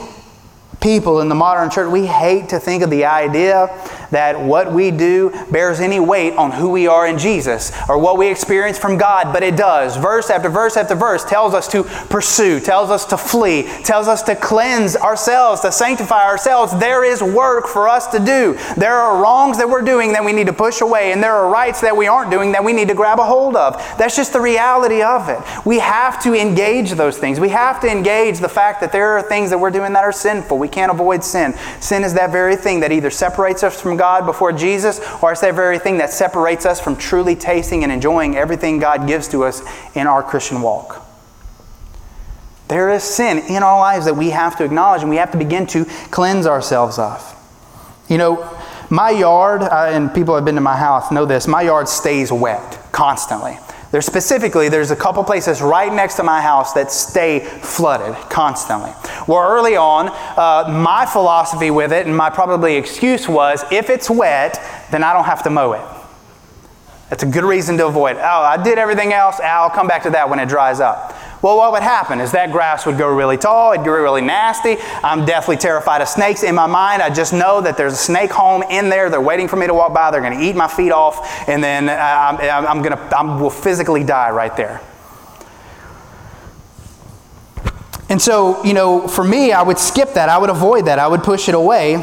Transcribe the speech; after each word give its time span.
people 0.82 1.20
in 1.20 1.28
the 1.28 1.34
modern 1.34 1.70
church, 1.70 1.90
we 1.90 2.06
hate 2.06 2.48
to 2.50 2.58
think 2.58 2.82
of 2.82 2.90
the 2.90 3.04
idea 3.04 3.68
that 4.10 4.38
what 4.38 4.70
we 4.70 4.90
do 4.90 5.30
bears 5.50 5.80
any 5.80 5.98
weight 5.98 6.34
on 6.34 6.50
who 6.50 6.68
we 6.68 6.86
are 6.86 7.06
in 7.06 7.18
Jesus 7.18 7.72
or 7.88 7.96
what 7.96 8.18
we 8.18 8.28
experience 8.28 8.78
from 8.78 8.98
God, 8.98 9.32
but 9.32 9.42
it 9.42 9.56
does. 9.56 9.96
Verse 9.96 10.28
after 10.28 10.50
verse 10.50 10.76
after 10.76 10.94
verse 10.94 11.24
tells 11.24 11.54
us 11.54 11.66
to 11.68 11.84
pursue, 11.84 12.60
tells 12.60 12.90
us 12.90 13.06
to 13.06 13.16
flee, 13.16 13.62
tells 13.84 14.08
us 14.08 14.22
to 14.24 14.36
cleanse 14.36 14.96
ourselves, 14.96 15.62
to 15.62 15.72
sanctify 15.72 16.24
ourselves. 16.24 16.78
There 16.78 17.04
is 17.04 17.22
work 17.22 17.66
for 17.66 17.88
us 17.88 18.06
to 18.08 18.18
do. 18.18 18.58
There 18.76 18.94
are 18.94 19.22
wrongs 19.22 19.56
that 19.58 19.68
we're 19.68 19.82
doing 19.82 20.12
that 20.12 20.24
we 20.24 20.32
need 20.32 20.46
to 20.48 20.52
push 20.52 20.82
away, 20.82 21.12
and 21.12 21.22
there 21.22 21.32
are 21.32 21.48
rights 21.48 21.80
that 21.80 21.96
we 21.96 22.06
aren't 22.06 22.30
doing 22.30 22.52
that 22.52 22.62
we 22.62 22.74
need 22.74 22.88
to 22.88 22.94
grab 22.94 23.18
a 23.18 23.24
hold 23.24 23.56
of. 23.56 23.76
That's 23.96 24.16
just 24.16 24.34
the 24.34 24.40
reality 24.40 25.00
of 25.00 25.28
it. 25.28 25.38
We 25.64 25.78
have 25.78 26.22
to 26.24 26.34
engage 26.34 26.92
those 26.92 27.16
things. 27.16 27.40
We 27.40 27.48
have 27.50 27.80
to 27.80 27.90
engage 27.90 28.40
the 28.40 28.48
fact 28.48 28.80
that 28.82 28.92
there 28.92 29.16
are 29.16 29.22
things 29.22 29.48
that 29.50 29.58
we're 29.58 29.70
doing 29.70 29.94
that 29.94 30.04
are 30.04 30.12
sinful. 30.12 30.58
We 30.58 30.68
can't 30.72 30.90
avoid 30.90 31.22
sin. 31.22 31.54
Sin 31.80 32.04
is 32.04 32.14
that 32.14 32.30
very 32.30 32.56
thing 32.56 32.80
that 32.80 32.92
either 32.92 33.10
separates 33.10 33.62
us 33.62 33.80
from 33.80 33.96
God 33.96 34.26
before 34.26 34.52
Jesus, 34.52 35.00
or 35.22 35.32
it's 35.32 35.40
that 35.42 35.54
very 35.54 35.78
thing 35.78 35.98
that 35.98 36.10
separates 36.10 36.66
us 36.66 36.80
from 36.80 36.96
truly 36.96 37.36
tasting 37.36 37.82
and 37.82 37.92
enjoying 37.92 38.36
everything 38.36 38.78
God 38.78 39.06
gives 39.06 39.28
to 39.28 39.44
us 39.44 39.62
in 39.94 40.06
our 40.06 40.22
Christian 40.22 40.62
walk. 40.62 41.06
There 42.68 42.90
is 42.90 43.02
sin 43.02 43.38
in 43.38 43.62
our 43.62 43.78
lives 43.78 44.06
that 44.06 44.14
we 44.14 44.30
have 44.30 44.56
to 44.56 44.64
acknowledge 44.64 45.02
and 45.02 45.10
we 45.10 45.16
have 45.16 45.30
to 45.32 45.38
begin 45.38 45.66
to 45.68 45.84
cleanse 46.10 46.46
ourselves 46.46 46.98
of. 46.98 47.28
You 48.08 48.16
know, 48.18 48.58
my 48.88 49.10
yard, 49.10 49.62
uh, 49.62 49.90
and 49.92 50.12
people 50.14 50.34
have 50.34 50.44
been 50.44 50.54
to 50.54 50.60
my 50.60 50.76
house 50.76 51.10
know 51.10 51.24
this, 51.24 51.46
my 51.46 51.62
yard 51.62 51.88
stays 51.88 52.32
wet 52.32 52.78
constantly. 52.92 53.58
There's 53.92 54.06
specifically, 54.06 54.70
there's 54.70 54.90
a 54.90 54.96
couple 54.96 55.22
places 55.22 55.60
right 55.60 55.92
next 55.92 56.14
to 56.14 56.22
my 56.22 56.40
house 56.40 56.72
that 56.72 56.90
stay 56.90 57.40
flooded 57.40 58.14
constantly. 58.30 58.90
Well, 59.28 59.46
early 59.46 59.76
on, 59.76 60.08
uh, 60.08 60.66
my 60.72 61.04
philosophy 61.04 61.70
with 61.70 61.92
it 61.92 62.06
and 62.06 62.16
my 62.16 62.30
probably 62.30 62.76
excuse 62.76 63.28
was 63.28 63.62
if 63.70 63.90
it's 63.90 64.08
wet, 64.08 64.58
then 64.90 65.04
I 65.04 65.12
don't 65.12 65.26
have 65.26 65.42
to 65.42 65.50
mow 65.50 65.74
it. 65.74 65.82
That's 67.10 67.22
a 67.22 67.26
good 67.26 67.44
reason 67.44 67.76
to 67.76 67.86
avoid. 67.86 68.16
Oh, 68.16 68.20
I 68.20 68.56
did 68.62 68.78
everything 68.78 69.12
else. 69.12 69.38
I'll 69.38 69.68
come 69.68 69.86
back 69.86 70.04
to 70.04 70.10
that 70.10 70.30
when 70.30 70.38
it 70.38 70.48
dries 70.48 70.80
up. 70.80 71.14
Well, 71.42 71.56
what 71.56 71.72
would 71.72 71.82
happen 71.82 72.20
is 72.20 72.30
that 72.32 72.52
grass 72.52 72.86
would 72.86 72.96
grow 72.96 73.12
really 73.14 73.36
tall, 73.36 73.72
it'd 73.72 73.84
grow 73.84 74.00
really 74.00 74.22
nasty. 74.22 74.76
I'm 75.02 75.24
deathly 75.24 75.56
terrified 75.56 76.00
of 76.00 76.08
snakes. 76.08 76.44
In 76.44 76.54
my 76.54 76.68
mind, 76.68 77.02
I 77.02 77.10
just 77.10 77.32
know 77.32 77.60
that 77.60 77.76
there's 77.76 77.94
a 77.94 77.96
snake 77.96 78.30
home 78.30 78.62
in 78.70 78.88
there. 78.88 79.10
They're 79.10 79.20
waiting 79.20 79.48
for 79.48 79.56
me 79.56 79.66
to 79.66 79.74
walk 79.74 79.92
by. 79.92 80.12
They're 80.12 80.20
going 80.20 80.38
to 80.38 80.44
eat 80.44 80.54
my 80.54 80.68
feet 80.68 80.92
off, 80.92 81.48
and 81.48 81.62
then 81.62 81.88
uh, 81.88 81.92
I'm, 81.92 82.66
I'm 82.66 82.82
going 82.82 82.96
to, 82.96 83.18
I 83.18 83.40
will 83.40 83.50
physically 83.50 84.04
die 84.04 84.30
right 84.30 84.56
there. 84.56 84.80
And 88.08 88.22
so, 88.22 88.62
you 88.62 88.74
know, 88.74 89.08
for 89.08 89.24
me, 89.24 89.52
I 89.52 89.62
would 89.62 89.78
skip 89.78 90.14
that. 90.14 90.28
I 90.28 90.38
would 90.38 90.50
avoid 90.50 90.84
that. 90.84 90.98
I 90.98 91.08
would 91.08 91.22
push 91.22 91.48
it 91.48 91.54
away. 91.54 91.94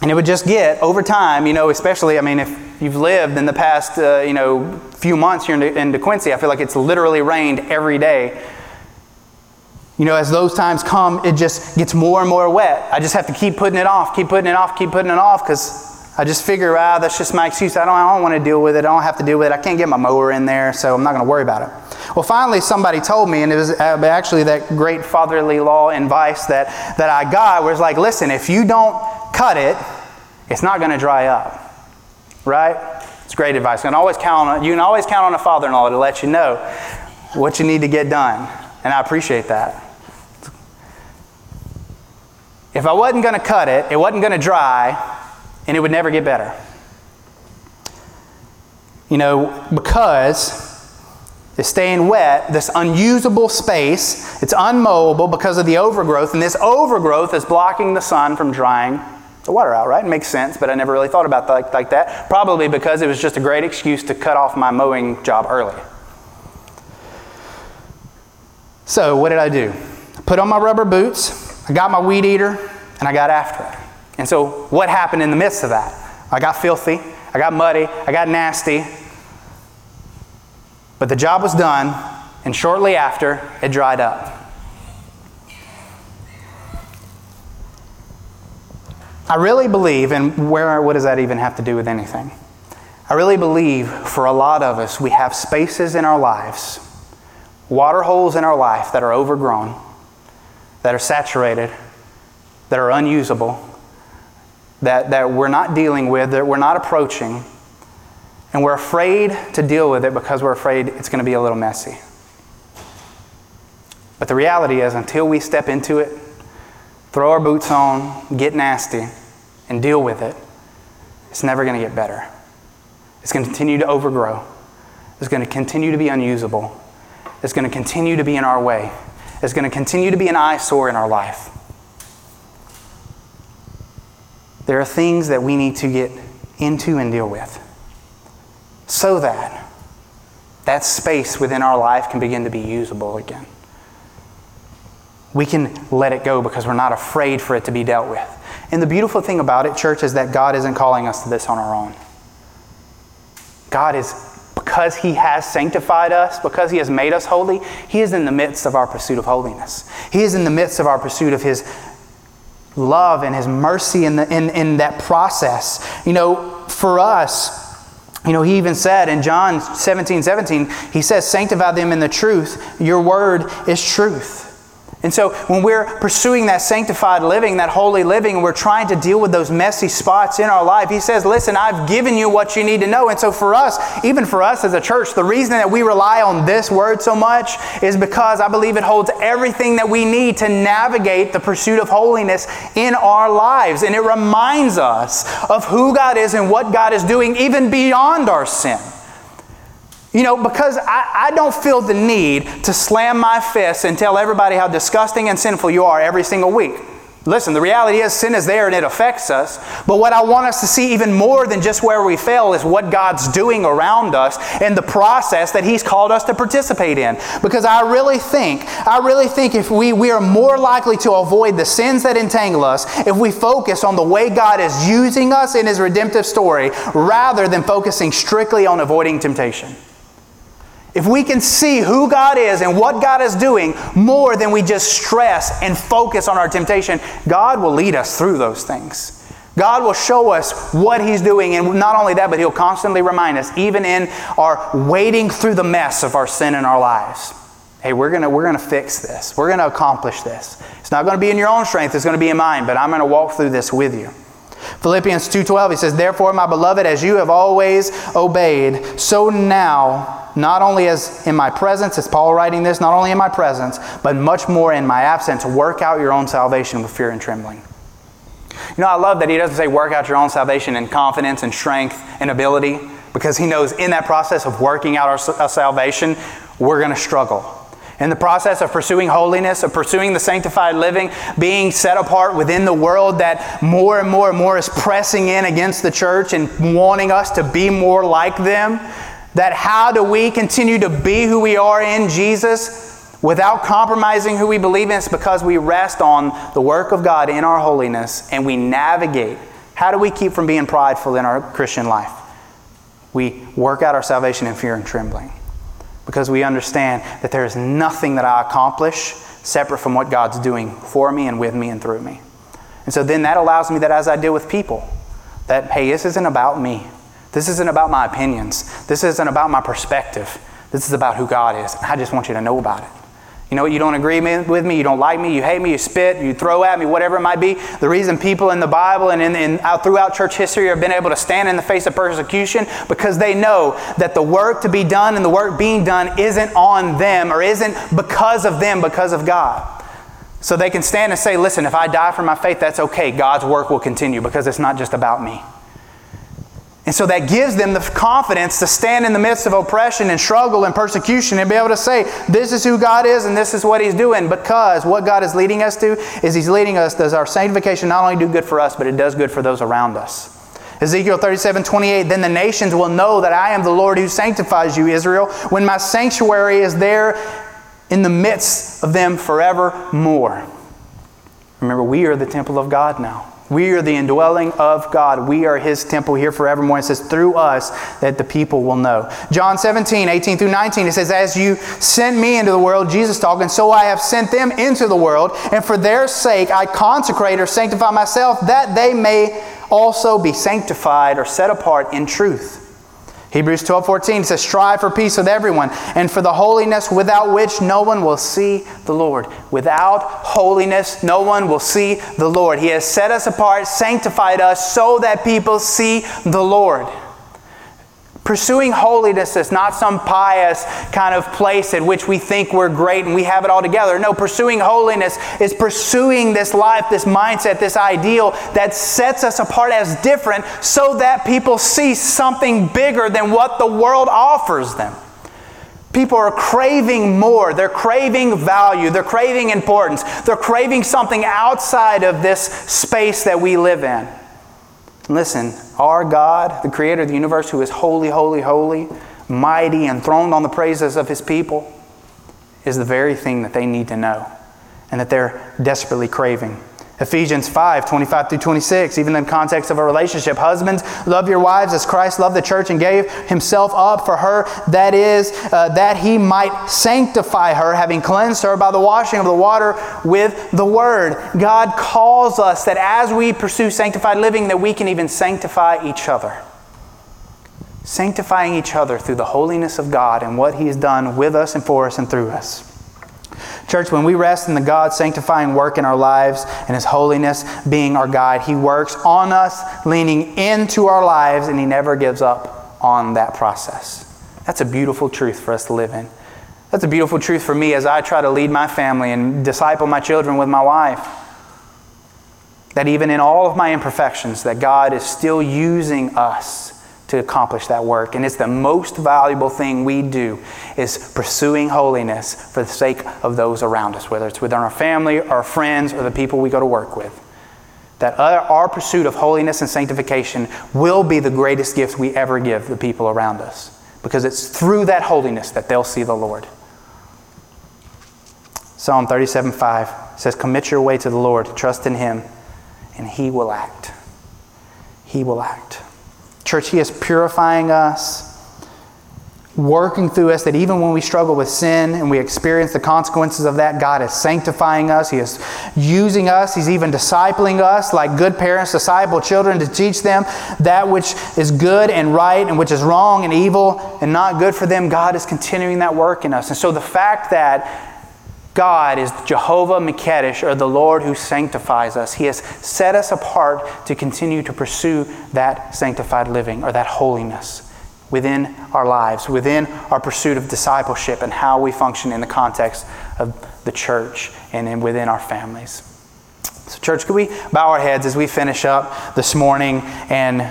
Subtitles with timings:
[0.00, 3.36] And it would just get, over time, you know, especially, I mean, if you've lived
[3.38, 6.48] in the past, uh, you know, few months here in, De- in DeQuincy, I feel
[6.48, 8.42] like it's literally rained every day.
[9.98, 12.92] You know, as those times come, it just gets more and more wet.
[12.92, 15.18] I just have to keep putting it off, keep putting it off, keep putting it
[15.18, 17.76] off because I just figure, ah, that's just my excuse.
[17.76, 18.80] I don't, I don't want to deal with it.
[18.80, 19.52] I don't have to deal with it.
[19.52, 22.14] I can't get my mower in there, so I'm not going to worry about it.
[22.14, 26.46] Well, finally, somebody told me, and it was uh, actually that great fatherly law advice
[26.46, 28.94] that, that I got, was like, listen, if you don't
[29.34, 29.76] cut it,
[30.48, 31.65] it's not going to dry up.
[32.46, 33.02] Right?
[33.24, 33.82] It's great advice.
[33.82, 35.98] You can always count on, you can always count on a father in law to
[35.98, 36.54] let you know
[37.34, 38.48] what you need to get done.
[38.84, 39.82] And I appreciate that.
[42.72, 44.94] If I wasn't going to cut it, it wasn't going to dry,
[45.66, 46.54] and it would never get better.
[49.08, 50.62] You know, because
[51.56, 57.34] it's staying wet, this unusable space, it's unmowable because of the overgrowth, and this overgrowth
[57.34, 59.00] is blocking the sun from drying
[59.46, 60.04] the water out, right?
[60.04, 62.28] It makes sense, but I never really thought about that like that.
[62.28, 65.80] Probably because it was just a great excuse to cut off my mowing job early.
[68.84, 69.72] So, what did I do?
[70.16, 72.58] I put on my rubber boots, I got my weed eater,
[73.00, 73.86] and I got after it.
[74.18, 75.92] And so, what happened in the midst of that?
[76.30, 77.00] I got filthy,
[77.34, 78.84] I got muddy, I got nasty.
[80.98, 81.94] But the job was done,
[82.44, 84.35] and shortly after, it dried up.
[89.28, 92.30] I really believe, and where, what does that even have to do with anything?
[93.10, 96.78] I really believe for a lot of us, we have spaces in our lives,
[97.68, 99.80] water holes in our life that are overgrown,
[100.82, 101.70] that are saturated,
[102.68, 103.68] that are unusable,
[104.82, 107.42] that, that we're not dealing with, that we're not approaching,
[108.52, 111.40] and we're afraid to deal with it because we're afraid it's going to be a
[111.40, 111.98] little messy.
[114.20, 116.16] But the reality is, until we step into it,
[117.16, 119.08] throw our boots on, get nasty,
[119.70, 120.36] and deal with it,
[121.30, 122.28] it's never going to get better.
[123.22, 124.46] It's going to continue to overgrow.
[125.18, 126.78] It's going to continue to be unusable.
[127.42, 128.92] It's going to continue to be in our way.
[129.42, 131.48] It's going to continue to be an eyesore in our life.
[134.66, 136.10] There are things that we need to get
[136.58, 137.58] into and deal with
[138.88, 139.72] so that
[140.66, 143.46] that space within our life can begin to be usable again.
[145.36, 148.26] We can let it go because we're not afraid for it to be dealt with.
[148.72, 151.46] And the beautiful thing about it, church, is that God isn't calling us to this
[151.46, 151.94] on our own.
[153.68, 154.14] God is,
[154.54, 158.32] because He has sanctified us, because He has made us holy, He is in the
[158.32, 159.86] midst of our pursuit of holiness.
[160.10, 161.62] He is in the midst of our pursuit of His
[162.74, 166.02] love and His mercy in, the, in, in that process.
[166.06, 167.66] You know, for us,
[168.26, 172.08] You know, he even said in John 17 17, he says, Sanctify them in the
[172.08, 172.80] truth.
[172.80, 174.45] Your word is truth.
[175.02, 178.96] And so when we're pursuing that sanctified living, that holy living, and we're trying to
[178.96, 182.56] deal with those messy spots in our life, he says, Listen, I've given you what
[182.56, 183.08] you need to know.
[183.08, 186.22] And so for us, even for us as a church, the reason that we rely
[186.22, 187.52] on this word so much
[187.84, 191.88] is because I believe it holds everything that we need to navigate the pursuit of
[191.88, 193.84] holiness in our lives.
[193.84, 198.28] And it reminds us of who God is and what God is doing, even beyond
[198.28, 198.78] our sin.
[200.12, 204.16] You know, because I, I don't feel the need to slam my fists and tell
[204.16, 206.74] everybody how disgusting and sinful you are every single week.
[207.26, 209.58] Listen, the reality is sin is there and it affects us.
[209.84, 212.64] But what I want us to see even more than just where we fail is
[212.64, 217.18] what God's doing around us and the process that He's called us to participate in.
[217.42, 221.56] Because I really think, I really think if we, we are more likely to avoid
[221.56, 225.56] the sins that entangle us if we focus on the way God is using us
[225.56, 229.74] in His redemptive story rather than focusing strictly on avoiding temptation.
[230.96, 234.62] If we can see who God is and what God is doing more than we
[234.62, 239.12] just stress and focus on our temptation, God will lead us through those things.
[239.58, 243.36] God will show us what He's doing, and not only that, but He'll constantly remind
[243.36, 247.34] us, even in our wading through the mess of our sin in our lives.
[247.82, 249.36] Hey, we're gonna, we're gonna fix this.
[249.36, 250.62] We're gonna accomplish this.
[250.80, 252.90] It's not gonna be in your own strength, it's gonna be in mine, but I'm
[252.90, 254.10] gonna walk through this with you.
[254.80, 260.60] Philippians 2:12 he says therefore my beloved as you have always obeyed so now not
[260.60, 264.14] only as in my presence, is Paul writing this, not only in my presence, but
[264.14, 267.62] much more in my absence, work out your own salvation with fear and trembling.
[268.76, 271.42] You know, I love that he doesn't say work out your own salvation in confidence
[271.42, 272.78] and strength and ability,
[273.14, 276.16] because he knows in that process of working out our salvation,
[276.58, 277.55] we're going to struggle.
[277.98, 282.66] In the process of pursuing holiness, of pursuing the sanctified living, being set apart within
[282.66, 286.74] the world that more and more and more is pressing in against the church and
[286.74, 288.78] wanting us to be more like them,
[289.34, 294.46] that how do we continue to be who we are in Jesus without compromising who
[294.46, 294.98] we believe in?
[294.98, 299.38] It's because we rest on the work of God in our holiness and we navigate.
[299.74, 302.12] How do we keep from being prideful in our Christian life?
[303.14, 305.32] We work out our salvation in fear and trembling
[306.06, 310.74] because we understand that there is nothing that I accomplish separate from what God's doing
[310.74, 312.20] for me and with me and through me.
[312.84, 314.88] And so then that allows me that as I deal with people,
[315.48, 316.86] that, hey, this isn't about me.
[317.32, 318.86] This isn't about my opinions.
[318.86, 320.38] This isn't about my perspective.
[320.70, 321.74] This is about who God is.
[321.76, 323.05] I just want you to know about it.
[323.50, 325.78] You know, you don't agree with me, you don't like me, you hate me, you
[325.78, 327.54] spit, you throw at me, whatever it might be.
[327.78, 330.90] The reason people in the Bible and in, in, out throughout church history have been
[330.90, 334.68] able to stand in the face of persecution because they know that the work to
[334.68, 338.80] be done and the work being done isn't on them or isn't because of them,
[338.80, 339.84] because of God.
[340.40, 343.12] So they can stand and say, listen, if I die for my faith, that's okay.
[343.12, 345.40] God's work will continue because it's not just about me.
[346.86, 350.20] And so that gives them the confidence to stand in the midst of oppression and
[350.20, 353.54] struggle and persecution and be able to say, This is who God is and this
[353.54, 354.28] is what He's doing.
[354.28, 358.04] Because what God is leading us to is He's leading us, does our sanctification not
[358.04, 360.32] only do good for us, but it does good for those around us.
[360.80, 364.76] Ezekiel 37, 28, then the nations will know that I am the Lord who sanctifies
[364.76, 367.16] you, Israel, when my sanctuary is there
[367.90, 370.46] in the midst of them forevermore.
[371.60, 373.32] Remember, we are the temple of God now.
[373.48, 375.28] We are the indwelling of God.
[375.28, 376.80] We are His temple here forevermore.
[376.80, 377.70] It says, through us
[378.00, 379.10] that the people will know.
[379.30, 383.20] John 17, 18 through 19, it says, As you sent me into the world, Jesus
[383.20, 387.38] talking, so I have sent them into the world, and for their sake I consecrate
[387.38, 392.65] or sanctify myself, that they may also be sanctified or set apart in truth.
[393.36, 397.60] Hebrews 12 14 says, Strive for peace with everyone and for the holiness without which
[397.60, 399.26] no one will see the Lord.
[399.50, 402.58] Without holiness, no one will see the Lord.
[402.58, 406.86] He has set us apart, sanctified us so that people see the Lord.
[408.26, 413.04] Pursuing holiness is not some pious kind of place at which we think we're great
[413.04, 414.00] and we have it all together.
[414.00, 419.72] No, pursuing holiness is pursuing this life, this mindset, this ideal that sets us apart
[419.72, 424.92] as different so that people see something bigger than what the world offers them.
[425.92, 427.54] People are craving more.
[427.54, 428.90] They're craving value.
[428.90, 430.02] They're craving importance.
[430.22, 434.08] They're craving something outside of this space that we live in.
[435.08, 438.88] Listen, our God, the creator of the universe, who is holy, holy, holy,
[439.28, 441.72] mighty, enthroned on the praises of his people,
[442.64, 444.26] is the very thing that they need to know
[444.90, 446.60] and that they're desperately craving.
[446.98, 450.38] Ephesians 5 25 through 26, even in the context of a relationship.
[450.38, 454.46] Husbands, love your wives as Christ loved the church and gave himself up for her.
[454.70, 459.26] That is, uh, that he might sanctify her, having cleansed her by the washing of
[459.26, 459.74] the water
[460.04, 461.16] with the word.
[461.38, 466.08] God calls us that as we pursue sanctified living, that we can even sanctify each
[466.08, 466.42] other.
[467.84, 471.54] sanctifying each other through the holiness of God and what He has done with us
[471.54, 472.75] and for us and through us.
[473.68, 477.44] Church, when we rest in the God sanctifying work in our lives and His holiness
[477.66, 482.22] being our guide, He works on us, leaning into our lives, and He never gives
[482.22, 484.04] up on that process.
[484.46, 486.08] That's a beautiful truth for us to live in.
[486.70, 489.86] That's a beautiful truth for me as I try to lead my family and disciple
[489.86, 491.06] my children with my wife.
[492.74, 496.75] That even in all of my imperfections, that God is still using us
[497.08, 498.14] to accomplish that work.
[498.14, 500.42] And it's the most valuable thing we do
[500.76, 505.20] is pursuing holiness for the sake of those around us, whether it's within our family,
[505.20, 507.22] our friends, or the people we go to work with.
[508.00, 512.68] That our pursuit of holiness and sanctification will be the greatest gift we ever give
[512.68, 513.72] the people around us.
[514.02, 516.46] Because it's through that holiness that they'll see the Lord.
[518.76, 522.22] Psalm 37 5 says, Commit your way to the Lord, trust in Him,
[522.98, 523.92] and He will act.
[525.06, 525.80] He will act.
[526.46, 528.34] Church, He is purifying us,
[529.56, 533.46] working through us, that even when we struggle with sin and we experience the consequences
[533.46, 535.10] of that, God is sanctifying us.
[535.10, 535.42] He is
[535.74, 536.54] using us.
[536.54, 540.24] He's even discipling us like good parents disciple children to teach them
[540.60, 544.54] that which is good and right and which is wrong and evil and not good
[544.54, 544.88] for them.
[544.88, 546.48] God is continuing that work in us.
[546.48, 547.95] And so the fact that
[548.56, 552.14] God is Jehovah Mekadesh, or the Lord who sanctifies us.
[552.14, 555.04] He has set us apart to continue to pursue
[555.34, 557.70] that sanctified living or that holiness
[558.10, 562.86] within our lives, within our pursuit of discipleship and how we function in the context
[563.18, 565.82] of the church and within our families.
[566.42, 570.42] So, church, could we bow our heads as we finish up this morning and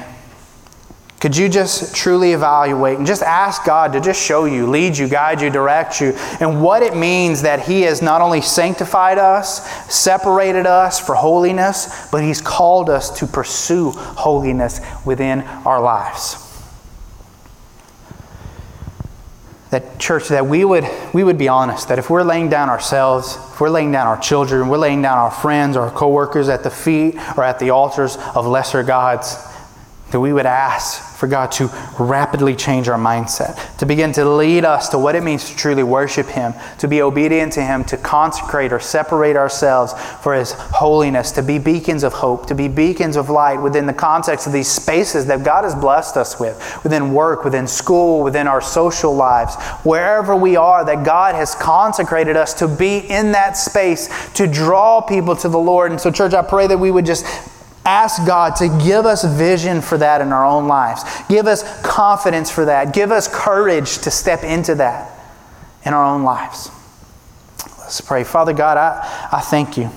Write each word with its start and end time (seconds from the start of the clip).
could 1.25 1.35
you 1.35 1.49
just 1.49 1.95
truly 1.95 2.33
evaluate 2.33 2.99
and 2.99 3.07
just 3.07 3.23
ask 3.23 3.65
God 3.65 3.93
to 3.93 3.99
just 3.99 4.23
show 4.23 4.45
you, 4.45 4.67
lead 4.67 4.95
you, 4.95 5.07
guide 5.07 5.41
you, 5.41 5.49
direct 5.49 5.99
you, 5.99 6.11
and 6.39 6.61
what 6.61 6.83
it 6.83 6.95
means 6.95 7.41
that 7.41 7.61
He 7.61 7.81
has 7.81 7.99
not 7.99 8.21
only 8.21 8.41
sanctified 8.41 9.17
us, 9.17 9.67
separated 9.91 10.67
us 10.67 10.99
for 10.99 11.15
holiness, 11.15 12.07
but 12.11 12.21
He's 12.21 12.41
called 12.41 12.91
us 12.91 13.09
to 13.21 13.25
pursue 13.25 13.89
holiness 13.89 14.79
within 15.03 15.41
our 15.41 15.81
lives? 15.81 16.35
That 19.71 19.97
church, 19.97 20.27
that 20.27 20.45
we 20.45 20.63
would, 20.63 20.87
we 21.11 21.23
would 21.23 21.39
be 21.39 21.47
honest, 21.47 21.87
that 21.87 21.97
if 21.97 22.07
we're 22.11 22.21
laying 22.21 22.49
down 22.49 22.69
ourselves, 22.69 23.35
if 23.35 23.59
we're 23.59 23.71
laying 23.71 23.91
down 23.91 24.05
our 24.05 24.19
children, 24.19 24.67
we're 24.67 24.77
laying 24.77 25.01
down 25.01 25.17
our 25.17 25.31
friends 25.31 25.75
or 25.75 25.85
our 25.85 25.91
coworkers 25.91 26.49
at 26.49 26.61
the 26.61 26.69
feet 26.69 27.15
or 27.35 27.43
at 27.43 27.57
the 27.57 27.71
altars 27.71 28.15
of 28.35 28.45
lesser 28.45 28.83
gods, 28.83 29.37
that 30.11 30.19
we 30.19 30.31
would 30.31 30.45
ask 30.45 31.04
for 31.15 31.27
God 31.27 31.51
to 31.53 31.69
rapidly 31.97 32.55
change 32.55 32.89
our 32.89 32.99
mindset, 32.99 33.77
to 33.77 33.85
begin 33.85 34.11
to 34.13 34.25
lead 34.25 34.65
us 34.65 34.89
to 34.89 34.99
what 34.99 35.15
it 35.15 35.23
means 35.23 35.49
to 35.49 35.55
truly 35.55 35.83
worship 35.83 36.27
Him, 36.27 36.53
to 36.79 36.87
be 36.87 37.01
obedient 37.01 37.53
to 37.53 37.63
Him, 37.63 37.83
to 37.85 37.97
consecrate 37.97 38.73
or 38.73 38.79
separate 38.79 39.35
ourselves 39.35 39.93
for 40.21 40.33
His 40.33 40.51
holiness, 40.51 41.31
to 41.31 41.41
be 41.41 41.57
beacons 41.57 42.03
of 42.03 42.13
hope, 42.13 42.47
to 42.47 42.55
be 42.55 42.67
beacons 42.67 43.15
of 43.15 43.29
light 43.29 43.57
within 43.57 43.85
the 43.85 43.93
context 43.93 44.45
of 44.45 44.53
these 44.53 44.67
spaces 44.67 45.25
that 45.27 45.43
God 45.43 45.63
has 45.63 45.73
blessed 45.73 46.17
us 46.17 46.39
with, 46.39 46.83
within 46.83 47.13
work, 47.13 47.45
within 47.45 47.67
school, 47.67 48.21
within 48.21 48.47
our 48.47 48.61
social 48.61 49.15
lives, 49.15 49.55
wherever 49.83 50.35
we 50.35 50.57
are, 50.57 50.83
that 50.83 51.05
God 51.05 51.35
has 51.35 51.55
consecrated 51.55 52.35
us 52.35 52.53
to 52.55 52.67
be 52.67 52.97
in 52.97 53.31
that 53.31 53.55
space 53.57 54.09
to 54.33 54.47
draw 54.47 55.01
people 55.01 55.35
to 55.37 55.47
the 55.47 55.57
Lord. 55.57 55.91
And 55.91 56.01
so, 56.01 56.11
church, 56.11 56.33
I 56.33 56.41
pray 56.41 56.67
that 56.67 56.77
we 56.77 56.91
would 56.91 57.05
just 57.05 57.25
Ask 57.85 58.25
God 58.25 58.55
to 58.55 58.67
give 58.83 59.05
us 59.05 59.23
vision 59.23 59.79
for 59.79 59.97
that 59.99 60.19
in 60.19 60.33
our 60.33 60.43
own 60.43 60.67
lives. 60.67 61.03
Give 61.29 61.45
us 61.45 61.63
confidence 61.83 62.49
for 62.49 62.65
that. 62.65 62.93
Give 62.93 63.11
us 63.11 63.27
courage 63.27 63.99
to 63.99 64.11
step 64.11 64.43
into 64.43 64.73
that 64.75 65.11
in 65.85 65.93
our 65.93 66.03
own 66.03 66.23
lives. 66.23 66.71
Let's 67.79 68.01
pray. 68.01 68.23
Father 68.23 68.53
God, 68.53 68.77
I, 68.77 69.29
I 69.31 69.41
thank 69.41 69.77
you. 69.77 69.91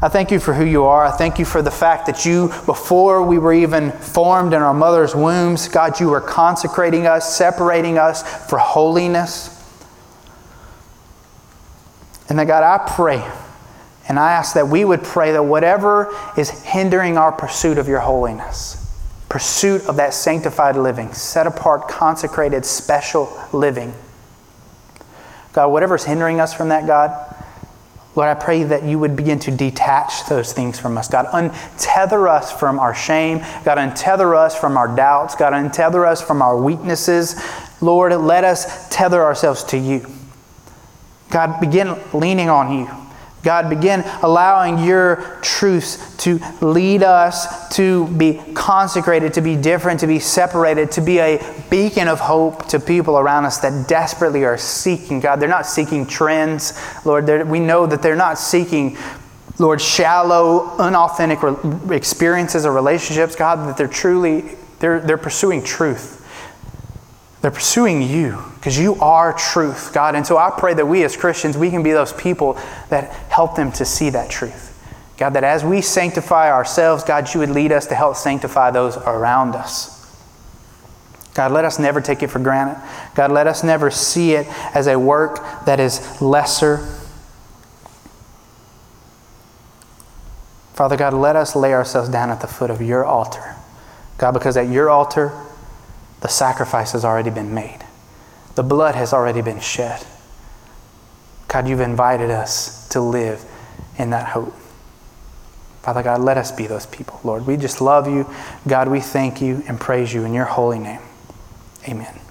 I 0.00 0.08
thank 0.08 0.30
you 0.30 0.40
for 0.40 0.54
who 0.54 0.64
you 0.64 0.84
are. 0.84 1.04
I 1.04 1.10
thank 1.10 1.38
you 1.38 1.44
for 1.44 1.60
the 1.60 1.70
fact 1.70 2.06
that 2.06 2.24
you, 2.24 2.48
before 2.64 3.22
we 3.22 3.38
were 3.38 3.52
even 3.52 3.90
formed 3.92 4.54
in 4.54 4.62
our 4.62 4.72
mother's 4.72 5.14
wombs, 5.14 5.68
God, 5.68 6.00
you 6.00 6.08
were 6.08 6.22
consecrating 6.22 7.06
us, 7.06 7.36
separating 7.36 7.98
us 7.98 8.22
for 8.48 8.58
holiness. 8.58 9.54
And 12.30 12.38
that, 12.38 12.46
God, 12.46 12.62
I 12.62 12.90
pray 12.90 13.22
and 14.08 14.18
I 14.18 14.32
ask 14.32 14.54
that 14.54 14.68
we 14.68 14.84
would 14.84 15.04
pray 15.04 15.32
that 15.32 15.42
whatever 15.42 16.14
is 16.36 16.50
hindering 16.50 17.18
our 17.18 17.30
pursuit 17.30 17.76
of 17.78 17.88
your 17.88 18.00
holiness, 18.00 18.84
pursuit 19.28 19.82
of 19.86 19.96
that 19.96 20.14
sanctified 20.14 20.76
living, 20.76 21.12
set 21.12 21.46
apart, 21.46 21.88
consecrated, 21.88 22.64
special 22.64 23.30
living, 23.52 23.92
God, 25.52 25.68
whatever 25.68 25.94
is 25.94 26.04
hindering 26.04 26.40
us 26.40 26.54
from 26.54 26.70
that, 26.70 26.86
God, 26.86 27.34
Lord, 28.14 28.28
I 28.28 28.34
pray 28.34 28.64
that 28.64 28.82
you 28.82 28.98
would 28.98 29.14
begin 29.14 29.38
to 29.40 29.50
detach 29.52 30.26
those 30.28 30.52
things 30.52 30.78
from 30.78 30.98
us. 30.98 31.08
God, 31.08 31.26
untether 31.26 32.28
us 32.28 32.50
from 32.50 32.80
our 32.80 32.94
shame. 32.94 33.38
God, 33.64 33.78
untether 33.78 34.36
us 34.36 34.58
from 34.58 34.76
our 34.76 34.88
doubts. 34.96 35.36
God, 35.36 35.52
untether 35.52 36.04
us 36.04 36.20
from 36.20 36.42
our 36.42 36.60
weaknesses. 36.60 37.40
Lord, 37.80 38.12
let 38.12 38.42
us 38.42 38.88
tether 38.88 39.22
ourselves 39.22 39.62
to 39.64 39.78
you. 39.78 40.06
God, 41.30 41.60
begin 41.60 41.96
leaning 42.12 42.48
on 42.48 42.72
you. 42.76 42.90
God, 43.42 43.70
begin 43.70 44.02
allowing 44.22 44.78
your 44.84 45.38
truths 45.42 46.16
to 46.18 46.40
lead 46.60 47.02
us 47.02 47.68
to 47.76 48.08
be 48.08 48.40
consecrated, 48.54 49.34
to 49.34 49.40
be 49.40 49.54
different, 49.54 50.00
to 50.00 50.06
be 50.06 50.18
separated, 50.18 50.90
to 50.92 51.00
be 51.00 51.18
a 51.20 51.38
beacon 51.70 52.08
of 52.08 52.18
hope 52.18 52.66
to 52.68 52.80
people 52.80 53.16
around 53.16 53.44
us 53.44 53.58
that 53.58 53.88
desperately 53.88 54.44
are 54.44 54.58
seeking. 54.58 55.20
God, 55.20 55.36
they're 55.36 55.48
not 55.48 55.66
seeking 55.66 56.06
trends. 56.06 56.78
Lord, 57.04 57.28
we 57.48 57.60
know 57.60 57.86
that 57.86 58.02
they're 58.02 58.16
not 58.16 58.38
seeking, 58.38 58.98
Lord, 59.58 59.80
shallow, 59.80 60.76
unauthentic 60.78 61.38
experiences 61.90 62.66
or 62.66 62.72
relationships. 62.72 63.36
God, 63.36 63.68
that 63.68 63.76
they're 63.76 63.86
truly, 63.86 64.56
they're, 64.80 65.00
they're 65.00 65.16
pursuing 65.16 65.62
truth. 65.62 66.17
They're 67.40 67.50
pursuing 67.50 68.02
you 68.02 68.42
because 68.56 68.76
you 68.78 68.96
are 68.96 69.32
truth, 69.32 69.92
God. 69.92 70.16
And 70.16 70.26
so 70.26 70.38
I 70.38 70.50
pray 70.50 70.74
that 70.74 70.86
we 70.86 71.04
as 71.04 71.16
Christians, 71.16 71.56
we 71.56 71.70
can 71.70 71.82
be 71.82 71.92
those 71.92 72.12
people 72.12 72.54
that 72.88 73.12
help 73.30 73.54
them 73.54 73.70
to 73.72 73.84
see 73.84 74.10
that 74.10 74.28
truth. 74.28 74.74
God, 75.16 75.30
that 75.30 75.44
as 75.44 75.64
we 75.64 75.80
sanctify 75.80 76.50
ourselves, 76.50 77.04
God, 77.04 77.32
you 77.32 77.40
would 77.40 77.50
lead 77.50 77.72
us 77.72 77.86
to 77.86 77.94
help 77.94 78.16
sanctify 78.16 78.70
those 78.70 78.96
around 78.96 79.54
us. 79.54 79.94
God, 81.34 81.52
let 81.52 81.64
us 81.64 81.78
never 81.78 82.00
take 82.00 82.22
it 82.24 82.28
for 82.28 82.40
granted. 82.40 82.82
God, 83.14 83.30
let 83.30 83.46
us 83.46 83.62
never 83.62 83.90
see 83.90 84.32
it 84.32 84.46
as 84.74 84.88
a 84.88 84.98
work 84.98 85.38
that 85.66 85.78
is 85.78 86.20
lesser. 86.20 86.78
Father 90.74 90.96
God, 90.96 91.14
let 91.14 91.36
us 91.36 91.54
lay 91.54 91.72
ourselves 91.72 92.08
down 92.08 92.30
at 92.30 92.40
the 92.40 92.48
foot 92.48 92.70
of 92.70 92.82
your 92.82 93.04
altar. 93.04 93.54
God, 94.18 94.32
because 94.32 94.56
at 94.56 94.68
your 94.68 94.90
altar, 94.90 95.32
the 96.20 96.28
sacrifice 96.28 96.92
has 96.92 97.04
already 97.04 97.30
been 97.30 97.54
made, 97.54 97.80
the 98.54 98.62
blood 98.62 98.94
has 98.94 99.12
already 99.12 99.42
been 99.42 99.60
shed. 99.60 100.04
God, 101.48 101.66
you've 101.66 101.80
invited 101.80 102.30
us 102.30 102.88
to 102.88 103.00
live 103.00 103.44
in 103.98 104.10
that 104.10 104.28
hope. 104.28 104.54
Father 105.82 106.02
God, 106.02 106.20
let 106.20 106.36
us 106.36 106.52
be 106.52 106.66
those 106.66 106.84
people, 106.84 107.18
Lord. 107.24 107.46
We 107.46 107.56
just 107.56 107.80
love 107.80 108.06
you. 108.06 108.28
God, 108.66 108.88
we 108.88 109.00
thank 109.00 109.40
you 109.40 109.62
and 109.66 109.80
praise 109.80 110.12
you 110.12 110.24
in 110.24 110.34
your 110.34 110.44
holy 110.44 110.78
name. 110.78 111.00
Amen. 111.88 112.27